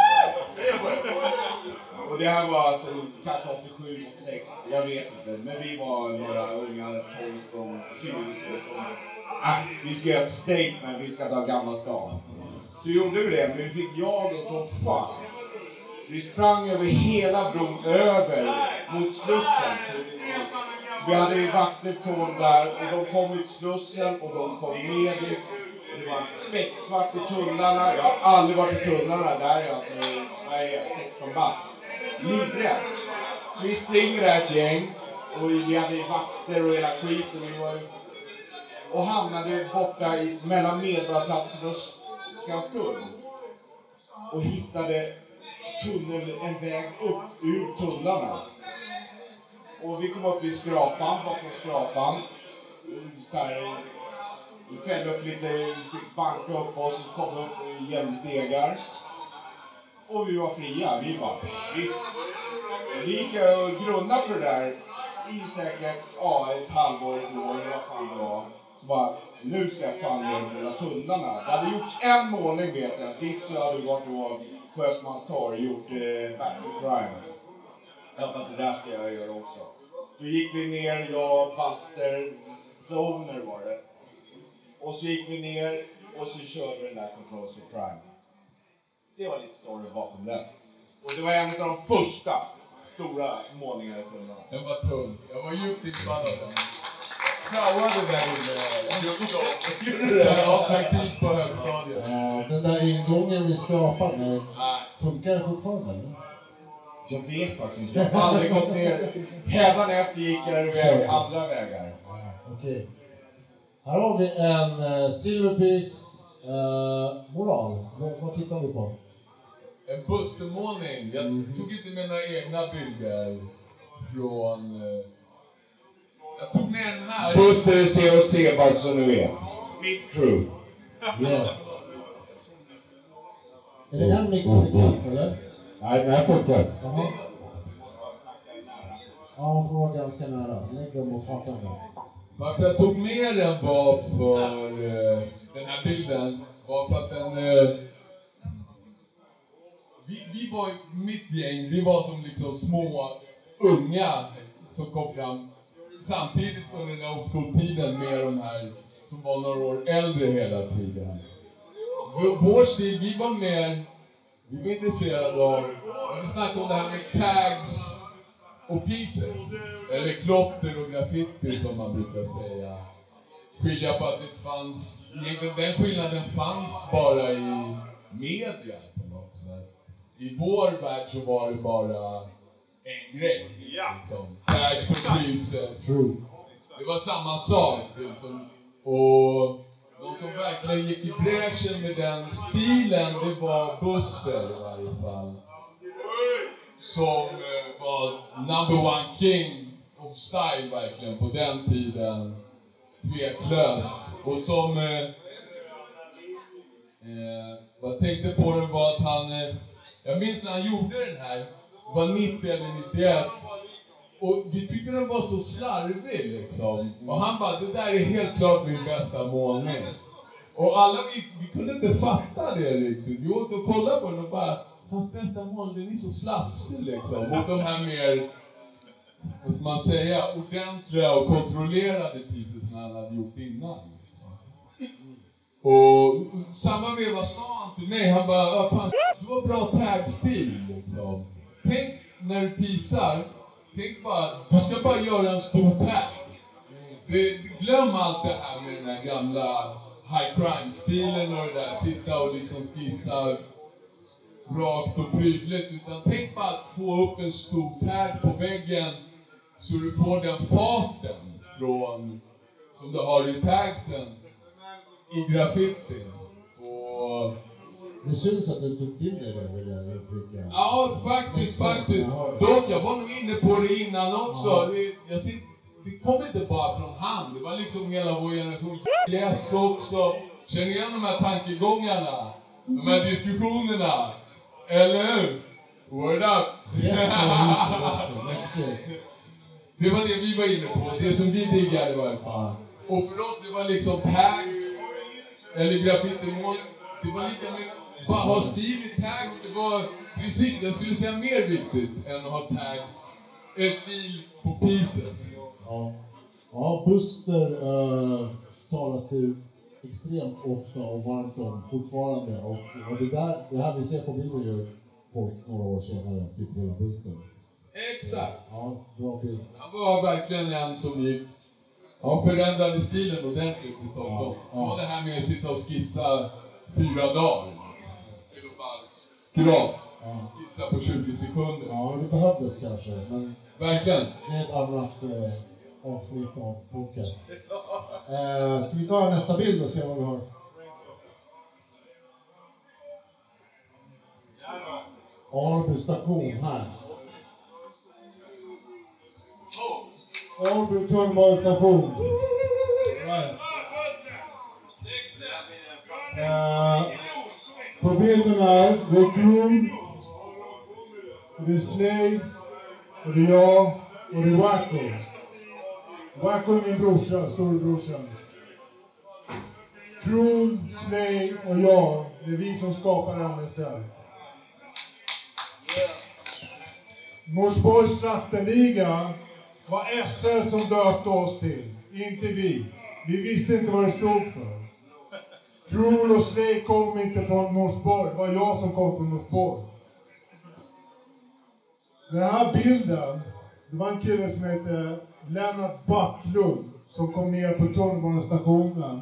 Och 2.10 2.18
det 2.18 2.28
här 2.28 2.46
var 2.48 2.68
alltså 2.68 2.90
kanske 3.24 3.48
87, 3.76 3.96
86, 4.14 4.48
jag 4.70 4.82
vet 4.86 5.06
inte. 5.06 5.42
Men 5.44 5.62
vi 5.62 5.76
var 5.76 6.08
några 6.08 6.52
unga 6.52 6.86
tolv 6.86 7.40
från 7.52 7.80
Tyresö 8.00 8.46
som 8.68 8.84
Ah, 9.42 9.58
vi 9.84 9.94
ska 9.94 10.08
göra 10.08 10.22
ett 10.22 10.30
statement, 10.30 11.00
vi 11.00 11.08
ska 11.08 11.24
ta 11.24 11.46
Gamla 11.46 11.74
stan. 11.74 12.18
Så 12.82 12.88
gjorde 12.88 13.20
vi 13.20 13.36
det, 13.36 13.48
men 13.48 13.58
vi 13.58 13.70
fick 13.70 13.98
jagen 13.98 14.42
som 14.48 14.68
fan. 14.84 15.14
Vi 16.08 16.20
sprang 16.20 16.70
över 16.70 16.84
hela 16.84 17.50
bron, 17.50 17.84
över 17.84 18.54
mot 18.94 19.16
Slussen. 19.16 19.74
Så, 19.86 19.98
så 21.00 21.10
vi 21.10 21.14
hade 21.14 21.34
ju 21.34 21.50
vakter 21.50 21.96
från 22.02 22.38
där 22.38 22.66
och 22.66 22.98
de 22.98 23.12
kom 23.12 23.38
ut 23.38 23.48
Slussen 23.48 24.20
och 24.20 24.34
de 24.34 24.60
kom 24.60 24.78
medis. 24.78 25.52
Det 25.96 26.06
var 26.06 26.52
becksvart 26.52 27.14
i 27.14 27.34
tunnlarna. 27.34 27.96
Jag 27.96 28.02
har 28.02 28.36
aldrig 28.36 28.56
varit 28.56 28.82
i 28.82 28.84
tunnlarna. 28.84 29.38
Där 29.38 29.56
är 29.56 29.66
jag 29.66 29.74
alltså, 29.74 29.92
vad 30.46 30.60
är 30.60 30.76
jag, 30.76 30.86
16 30.86 31.28
bast. 31.34 31.64
Livrädd. 32.20 32.76
Så 33.54 33.66
vi 33.66 33.74
springer 33.74 34.20
där 34.20 34.38
ett 34.38 34.54
gäng 34.54 34.90
och 35.40 35.50
vi 35.50 35.76
hade 35.76 36.08
vakter 36.08 36.68
och 36.68 36.74
hela 36.74 36.90
skiten. 37.00 37.54
Och, 37.54 37.60
var 37.60 37.80
och 38.90 39.04
hamnade 39.04 39.68
borta 39.72 40.16
i, 40.16 40.38
mellan 40.44 40.80
Medborgarplatsen 40.80 41.68
och 41.68 41.74
Skanstull. 42.34 43.04
Och 44.32 44.42
hittade 44.42 45.14
tunnel, 45.84 46.38
en 46.42 46.60
väg 46.60 46.84
upp 47.00 47.42
ur 47.42 47.76
tunnlarna. 47.78 48.38
Och 49.82 50.04
vi 50.04 50.08
kom 50.08 50.24
upp 50.24 50.42
vid 50.42 50.54
skrapan, 50.54 51.24
bakom 51.24 51.50
skrapan. 51.52 52.14
Så 53.26 53.36
här, 53.36 53.74
fällde 54.76 55.14
upp 55.14 55.24
lite, 55.24 55.48
vi 55.48 55.74
fick 55.74 56.16
banka 56.16 56.52
upp 56.52 56.78
oss 56.78 57.00
och 57.06 57.14
kom 57.14 57.38
upp 57.44 57.50
eh, 57.66 57.90
genom 57.90 58.14
stegar. 58.14 58.80
Och 60.08 60.28
vi 60.28 60.36
var 60.36 60.54
fria. 60.54 61.00
Vi 61.00 61.18
bara 61.18 61.36
shit. 61.36 61.90
Vi 63.04 63.18
gick 63.18 63.34
och 63.34 63.86
grunnade 63.86 64.28
på 64.28 64.34
det 64.34 64.40
där 64.40 64.76
i 65.30 65.46
säkert 65.46 66.04
ja, 66.20 66.52
ett 66.52 66.70
halvår, 66.70 67.16
ett 67.16 67.36
år, 67.36 67.54
eller 67.54 67.70
vad 67.70 67.82
fan 67.82 68.08
det 68.08 68.24
var. 68.24 68.44
Så 68.80 68.86
bara, 68.86 69.14
nu 69.42 69.68
ska 69.68 69.86
jag 69.86 70.00
fan 70.00 70.22
ner 70.22 70.40
de 70.40 70.64
där 70.64 70.72
tunnlarna. 70.72 71.34
Det 71.34 71.50
hade 71.50 71.70
gjorts 71.70 71.98
en 72.02 72.30
målning 72.30 72.72
vet 72.72 73.00
jag. 73.00 73.12
Disse 73.20 73.58
hade 73.58 73.78
varit 73.78 74.04
på 74.04 74.40
Sjösmans 74.76 75.26
torg 75.26 75.58
och 75.58 75.64
gjort 75.64 75.90
eh, 75.90 76.38
Back 76.38 76.52
to 76.62 76.80
Crime. 76.80 77.22
Jag 78.16 78.28
bara, 78.32 78.48
det 78.48 78.56
där 78.56 78.72
ska 78.72 78.90
jag 78.90 79.14
göra 79.14 79.30
också. 79.30 79.60
Då 80.18 80.26
gick 80.26 80.54
vi 80.54 80.68
ner, 80.68 81.08
jag, 81.12 81.48
Buster, 81.56 82.32
Zoner 82.54 83.40
var 83.40 83.60
det. 83.60 83.87
Och 84.88 84.94
så 84.94 85.06
gick 85.06 85.28
vi 85.28 85.40
ner 85.40 85.84
och 86.18 86.26
så 86.26 86.38
körde 86.38 86.76
vi 86.82 86.86
den 86.86 86.94
där 86.96 87.08
Controls 87.16 87.50
of 87.50 87.70
Crime. 87.72 88.00
Det 89.16 89.28
var 89.28 89.38
lite 89.38 89.54
story 89.54 89.90
bakom 89.94 90.24
den. 90.24 90.44
Och 91.04 91.12
det 91.16 91.22
var 91.22 91.32
en 91.32 91.50
av 91.50 91.68
de 91.68 91.86
första 91.86 92.32
stora 92.86 93.38
målningarna 93.60 94.00
i 94.00 94.02
tunnlarna. 94.02 94.40
Den 94.50 94.64
var 94.64 94.74
tung. 94.90 95.18
Jag 95.34 95.42
var 95.42 95.52
djupt 95.52 95.84
inblandad. 95.84 96.50
praoade 97.50 98.12
där 98.12 98.24
inne. 98.34 98.54
Jag 100.24 100.46
har 100.46 100.68
praktik 100.68 101.20
på 101.20 101.26
högstadiet. 101.26 102.04
Ja, 102.08 102.44
den 102.48 102.62
där 102.62 102.88
ingången 102.88 103.46
vi 103.46 103.56
skapade, 103.56 104.40
Nej, 104.58 104.82
funkar 105.00 105.34
det 105.34 105.44
fortfarande? 105.44 105.92
eller? 105.92 106.12
jag 107.08 107.20
vet 107.20 107.58
faktiskt 107.58 107.82
inte. 107.82 107.98
Jag 107.98 108.10
har 108.10 108.28
aldrig 108.28 108.54
gått 108.54 108.70
ner. 108.70 109.10
Hädanefter 109.46 110.20
gick 110.20 110.40
jag 110.46 111.04
andra 111.04 111.46
vägar. 111.46 111.94
Okej. 112.52 112.88
Här 113.88 114.00
har 114.00 114.18
vi 114.18 114.30
en 114.30 114.70
uh, 115.04 115.10
Silverpiece 115.10 116.04
eh, 116.44 117.34
moral. 117.34 117.86
Vad, 117.98 118.12
vad 118.20 118.34
tittar 118.34 118.60
vi 118.60 118.72
på? 118.72 118.92
En 119.86 120.04
Bustermålning. 120.06 121.10
Jag 121.14 121.22
tog 121.56 121.72
inte 121.72 121.88
mina 121.88 122.14
egna 122.38 122.72
bilder 122.72 123.38
från... 124.14 124.74
eh, 124.82 125.06
Jag 126.40 126.52
tog 126.52 126.70
med 126.70 126.98
den 127.00 127.08
här. 127.08 127.36
Buster 127.36 127.84
COC 127.84 128.56
bara 128.58 128.74
så 128.74 128.94
ni 128.94 129.04
vet. 129.06 129.30
Mitt 129.82 130.10
crew. 130.12 130.46
Yeah. 131.20 131.48
Är 133.92 133.98
det 133.98 134.06
den 134.06 134.30
mixen 134.30 134.66
i 134.66 134.72
kaffe 134.72 135.10
eller? 135.10 135.36
Nej, 135.80 136.04
den 136.04 136.10
här 136.14 136.26
funkar. 136.26 136.72
Jaha. 136.82 137.04
Ja, 139.36 139.42
hon 139.44 139.68
får 139.68 139.74
vara 139.74 139.92
ganska 139.92 140.26
nära. 140.26 140.68
Lägg 140.72 140.92
dem 140.94 141.08
mot 141.08 141.26
hakan 141.28 141.54
där. 141.62 141.70
Varför 142.38 142.62
jag 142.62 142.76
tog 142.76 142.98
med 142.98 143.36
den 143.36 143.66
var 143.66 144.02
för 144.02 144.64
eh, 144.84 145.22
den 145.54 145.64
här 145.66 145.84
bilden 145.84 146.44
var 146.66 146.88
för 146.88 147.04
att 147.04 147.10
den... 147.10 147.38
Eh, 147.38 147.76
vi, 150.06 150.28
vi 150.32 150.50
var 150.52 150.68
i 150.68 150.72
mitt 151.04 151.30
gäng, 151.32 151.70
vi 151.70 151.80
var 151.80 152.02
som 152.02 152.22
liksom 152.22 152.52
små 152.52 153.04
unga 153.60 154.24
som 154.74 154.86
kom 154.92 155.14
fram. 155.14 155.48
Samtidigt 156.02 156.64
under 156.74 156.94
den 156.96 157.04
här 157.04 157.18
old 157.20 157.30
school-tiden 157.32 157.98
med 157.98 158.18
de 158.26 158.40
här 158.40 158.72
som 159.08 159.22
var 159.22 159.40
några 159.40 159.64
år 159.66 159.88
äldre 159.88 160.26
hela 160.26 160.66
tiden. 160.66 161.18
Vår- 162.14 162.38
Vår 162.40 162.64
stil, 162.64 162.98
vi 163.00 163.18
var 163.18 163.30
mer, 163.30 163.82
vi 164.48 164.62
var 164.64 164.70
intresserade 164.70 165.42
av, 165.42 165.64
vi 166.22 166.26
snackade 166.28 166.60
om 166.62 166.68
det 166.68 166.74
här 166.74 166.90
med 166.90 167.12
tags 167.22 167.97
och 168.68 168.86
pieces. 168.86 169.52
Eller 169.92 170.12
klotter 170.12 170.84
och 170.84 170.90
graffiti 170.90 171.50
som 171.50 171.76
man 171.76 171.94
brukar 171.94 172.24
säga. 172.24 172.76
Skilja 173.60 173.92
på 173.92 174.06
att 174.06 174.20
det 174.20 174.42
fanns, 174.42 175.12
den 175.56 175.74
skillnaden 175.74 176.22
fanns 176.36 176.88
bara 176.92 177.32
i 177.32 177.76
media 178.10 178.76
på 178.94 179.14
något 179.14 179.36
sätt. 179.36 179.74
I 180.18 180.36
vår 180.36 180.82
värld 180.82 181.08
så 181.12 181.20
var 181.20 181.50
det 181.50 181.56
bara 181.56 182.20
en 182.84 183.18
grej. 183.18 183.50
Liksom. 183.58 184.36
Tags 184.46 184.90
och 184.90 185.18
pieces. 185.18 185.86
True. 185.86 186.16
Det 186.78 186.84
var 186.84 186.98
samma 186.98 187.36
sak. 187.36 187.80
Liksom. 187.98 188.48
Och 188.84 189.64
de 190.00 190.14
som 190.14 190.32
verkligen 190.32 190.86
gick 190.86 190.98
i 190.98 191.12
bräschen 191.24 191.82
med 191.82 191.96
den 191.96 192.34
stilen, 192.34 193.12
det 193.12 193.40
var 193.40 193.80
Buster 193.80 194.50
i 194.50 194.62
varje 194.62 195.02
fall. 195.02 195.34
Som 196.94 197.28
eh, 197.28 197.80
var 197.80 198.20
number 198.36 198.84
one 198.84 199.04
king 199.18 199.78
of 199.98 200.16
style 200.16 200.70
verkligen 200.70 201.18
på 201.18 201.28
den 201.28 201.64
tiden. 201.68 202.36
Tveklöst. 203.02 203.88
Och 204.24 204.40
som... 204.40 204.78
Eh, 204.78 205.02
eh, 207.08 207.58
vad 207.80 207.92
jag 207.92 207.98
tänkte 207.98 208.42
på 208.42 208.60
det 208.60 208.66
var 208.66 208.90
att 208.94 209.02
han... 209.02 209.32
Eh, 209.32 209.54
jag 210.04 210.20
minns 210.20 210.44
när 210.44 210.50
han 210.50 210.72
gjorde 210.72 211.06
den 211.06 211.16
här. 211.16 211.38
Det 211.38 211.94
var 211.94 212.06
90 212.06 212.50
eller 212.50 212.72
91. 212.92 213.26
Och 214.20 214.44
vi 214.52 214.68
tyckte 214.68 214.90
den 214.90 215.08
var 215.08 215.20
så 215.20 215.38
slarvig 215.38 216.24
liksom. 216.24 216.92
Och 217.08 217.20
han 217.20 217.38
bara, 217.38 217.60
det 217.60 217.72
där 217.72 217.94
är 217.94 218.04
helt 218.04 218.36
klart 218.36 218.66
min 218.66 218.84
bästa 218.84 219.26
målning. 219.26 219.84
Och 220.54 220.80
alla 220.80 220.98
vi, 221.14 221.24
vi 221.40 221.58
kunde 221.58 221.72
inte 221.72 222.00
fatta 222.00 222.54
det 222.54 222.70
riktigt. 222.70 223.20
Vi 223.20 223.28
åkte 223.28 223.54
och 223.54 223.66
kollade 223.66 224.00
på 224.00 224.10
den 224.10 224.24
och 224.24 224.30
bara, 224.30 224.58
hans 224.90 225.12
bästa 225.12 225.44
mål, 225.44 225.74
den 225.74 225.92
är 225.92 225.96
så 225.96 226.10
slafsig 226.10 226.80
liksom. 226.80 227.28
Mot 227.28 227.46
de 227.46 227.60
här 227.60 227.86
mer, 227.86 228.30
vad 229.44 229.54
ska 229.54 229.64
man 229.64 229.78
säga, 229.78 230.34
ordentliga 230.34 231.14
och 231.14 231.26
kontrollerade 231.26 232.18
pieces 232.18 232.72
han 232.72 232.96
hade 232.96 233.14
gjort 233.14 233.38
innan. 233.38 233.78
Och 235.62 236.26
samma 236.54 236.94
veva 236.96 237.22
sa 237.22 237.64
han 237.64 237.74
till 237.74 237.88
mig, 237.88 238.10
han 238.10 238.26
bara, 238.26 238.70
fan, 238.70 238.90
du 239.20 239.26
har 239.26 239.46
bra 239.46 239.66
tagstil 239.66 240.66
liksom. 240.68 241.26
Tänk 241.62 241.94
när 242.20 242.40
du 242.40 242.50
pisar, 242.50 243.24
tänk 243.74 244.04
bara, 244.04 244.30
du 244.50 244.60
ska 244.60 244.82
bara 244.82 245.00
göra 245.00 245.30
en 245.30 245.40
stor 245.40 245.70
tag. 245.70 246.08
Glöm 247.60 247.94
allt 247.94 248.22
det 248.22 248.36
här 248.42 248.60
med 248.60 248.74
den 248.74 248.84
här 248.84 249.04
gamla 249.04 249.72
high 250.08 250.34
crime-stilen 250.36 251.38
och 251.38 251.46
det 251.46 251.54
där, 251.54 251.72
sitta 251.72 252.20
och 252.20 252.34
liksom 252.34 252.62
skissa 252.62 253.36
rakt 254.50 254.98
och 254.98 255.12
prydligt. 255.12 255.72
Utan 255.72 256.02
tänk 256.04 256.34
bara 256.34 256.44
att 256.46 256.76
få 256.76 257.04
upp 257.04 257.18
en 257.18 257.32
stor 257.32 257.86
tag 257.86 258.22
på 258.22 258.38
väggen 258.38 258.94
så 259.60 259.74
du 259.74 259.96
får 259.96 260.20
den 260.20 260.46
farten 260.46 261.40
från, 261.58 262.20
som 262.80 262.92
du 262.92 262.98
har 262.98 263.28
i 263.28 263.42
tagsen 263.42 264.06
i 265.12 265.32
graffitin. 265.32 266.12
Och 266.58 267.36
Det 268.04 268.14
syns 268.16 268.48
att 268.48 268.60
du 268.60 268.76
tog 268.76 268.98
till 268.98 269.14
dig 269.14 269.32
det 269.32 269.58
vill 269.58 269.68
jag 269.68 269.96
uttrycka. 269.96 270.48
Ja, 270.50 271.00
faktiskt, 271.04 271.62
faktiskt. 271.62 272.08
Dock, 272.40 272.64
jag 272.68 272.80
var 272.80 272.96
nog 272.96 273.10
inne 273.10 273.34
på 273.34 273.60
det 273.60 273.74
innan 273.74 274.14
också. 274.14 274.72
Det, 274.72 275.14
jag 275.14 275.20
det 275.84 275.98
kom 275.98 276.26
inte 276.26 276.46
bara 276.48 276.78
från 276.78 276.94
han, 276.98 277.34
det 277.34 277.40
var 277.40 277.56
liksom 277.56 277.92
hela 277.92 278.20
vår 278.20 278.30
generation. 278.30 278.78
Yes 279.08 279.54
också. 279.54 280.14
Känner 280.48 280.66
igen 280.66 280.92
de 280.92 281.04
här 281.04 281.18
tankegångarna? 281.18 282.32
De 282.66 282.86
här 282.86 283.04
diskussionerna? 283.04 284.12
Eller 284.68 285.04
hur? 285.04 285.42
Word 285.90 286.22
up! 286.22 286.46
Yes. 286.84 286.94
Det 289.80 289.90
var 289.90 289.98
det 289.98 290.20
vi 290.20 290.36
var 290.36 290.44
inne 290.44 290.68
på, 290.68 290.92
det 291.00 291.12
som 291.12 291.30
vi 291.30 291.44
diggade 291.44 291.92
i 291.92 291.96
varje 291.96 292.18
fall. 292.18 292.54
Och 292.86 293.08
för 293.08 293.14
oss, 293.14 293.42
det 293.46 293.54
var 293.54 293.68
liksom 293.68 294.00
tags, 294.00 294.58
eller 295.54 295.78
graffitimål. 295.78 296.56
Det 297.02 297.10
var 297.10 297.28
lika 297.28 297.52
med 297.52 297.70
bara 298.08 298.18
ha 298.18 298.40
stil 298.40 298.78
i 298.84 299.00
tags. 299.00 299.42
Det 299.42 299.54
var 299.54 299.82
precis, 300.14 300.62
jag 300.62 300.74
skulle 300.74 300.94
säga 300.94 301.12
mer 301.12 301.48
viktigt 301.48 301.90
än 302.06 302.16
att 302.16 302.32
ha 302.32 302.40
tags, 302.40 302.92
eh, 303.56 303.70
stil 303.70 304.22
på 304.42 304.58
pieces. 304.60 305.26
Ja. 305.66 305.92
ja, 306.52 306.82
Buster 306.86 307.62
uh, 307.62 308.28
talas 308.70 309.08
det 309.08 309.34
extremt 309.88 310.38
ofta 310.44 310.80
och 310.80 311.04
varmt 311.04 311.38
om 311.38 311.62
fortfarande. 311.70 312.42
Och, 312.42 312.58
och 312.90 312.96
det, 313.00 313.10
där, 313.10 313.46
det 313.50 313.62
här 313.62 313.76
vi 313.76 313.84
ser 313.84 314.02
på 314.02 314.12
bilden 314.12 314.42
gör 314.42 314.66
folk 315.12 315.34
några 315.46 315.64
år 315.64 315.80
senare, 315.80 316.26
typ 316.36 316.56
hela 316.56 316.72
bunten. 316.72 317.18
Exakt. 318.00 318.40
Ja, 318.50 318.86
bra 318.96 319.20
bild. 319.22 319.40
Han 319.56 319.80
var 319.80 320.02
verkligen 320.02 320.52
en 320.52 320.76
som 320.76 321.00
gick, 321.00 321.22
han 322.02 322.24
förändrade 322.24 322.80
stilen 322.80 323.24
ordentligt 323.24 323.74
i 323.84 323.88
Stockholm. 323.88 324.34
Ja, 324.52 324.58
ja. 324.70 324.76
Det 324.80 324.86
här 324.86 325.04
med 325.04 325.18
att 325.18 325.24
sitta 325.24 325.50
och 325.50 325.56
skissa 325.58 326.30
fyra 326.76 327.14
dagar. 327.14 327.52
Krav. 329.34 329.70
Ja. 330.02 330.20
Skissa 330.38 330.66
på 330.70 330.80
20 330.80 331.16
sekunder. 331.16 331.66
Ja, 331.68 331.96
det 332.02 332.08
behövdes 332.08 332.60
kanske, 332.60 332.90
men 333.10 333.34
Verkligen. 333.58 334.06
det 334.28 334.36
är 334.36 334.44
ett 334.44 334.54
annat 334.54 335.02
eh, 335.02 335.32
avsnitt 335.84 336.36
av 336.36 336.56
podcast. 336.72 337.20
Eh, 338.08 338.62
ska 338.62 338.76
vi 338.76 338.88
ta 338.88 339.10
nästa 339.10 339.36
bild 339.36 339.62
och 339.62 339.68
se 339.68 339.86
vad 339.86 339.96
vi 339.96 340.04
har? 340.04 340.20
Alby 345.32 345.76
station 345.76 346.32
här. 346.32 346.72
Alby 350.40 350.88
tunnelbanestation. 350.88 351.94
Eh, 356.18 356.82
på 357.80 357.88
bilden 357.88 358.40
här, 358.40 358.78
det 358.90 358.98
är 358.98 359.14
Krum, 359.14 359.70
det 361.46 361.52
är 361.52 361.58
Slave, 361.58 362.20
och 363.04 363.14
det 363.14 363.20
är 363.20 363.32
jag, 363.32 363.66
och 364.14 364.22
det 364.22 364.30
är 364.30 364.36
Wacko. 364.36 364.78
Wacko 366.22 366.52
är 366.52 366.62
min 366.62 366.78
brorsa, 366.78 367.28
storebrorsan. 367.28 368.08
Kron, 370.02 370.68
Slay 370.70 371.32
och 371.46 371.58
jag, 371.58 372.04
det 372.24 372.32
är 372.32 372.36
vi 372.36 372.54
som 372.54 372.74
skapar 372.74 373.20
MSR. 373.20 373.84
Norsborgs 377.24 378.00
Snattenliga 378.00 379.10
var 379.66 380.04
SR 380.06 380.42
som 380.50 380.60
döpte 380.60 381.08
oss 381.08 381.38
till, 381.40 381.74
inte 381.92 382.26
vi. 382.26 382.66
Vi 383.06 383.22
visste 383.22 383.54
inte 383.54 383.72
vad 383.72 383.84
det 383.84 383.90
stod 383.90 384.22
för. 384.32 384.68
Kron 385.70 386.16
och 386.16 386.24
Slay 386.24 386.60
kom 386.60 386.98
inte 386.98 387.24
från 387.24 387.54
Norsborg, 387.54 388.10
det 388.10 388.16
var 388.16 388.28
jag 388.28 388.58
som 388.58 388.72
kom 388.72 388.96
från 388.96 389.10
Norsborg. 389.10 389.62
Den 392.10 392.22
här 392.22 392.52
bilden, 392.52 393.20
det 393.70 393.76
var 393.76 393.90
en 393.90 394.00
kille 394.00 394.30
som 394.30 394.44
hette 394.44 394.98
Lennart 395.28 395.86
Backlund 395.86 396.70
som 396.88 397.12
kom 397.12 397.32
ner 397.32 397.52
på 397.52 397.74
tunnelbanestationen. 397.74 399.00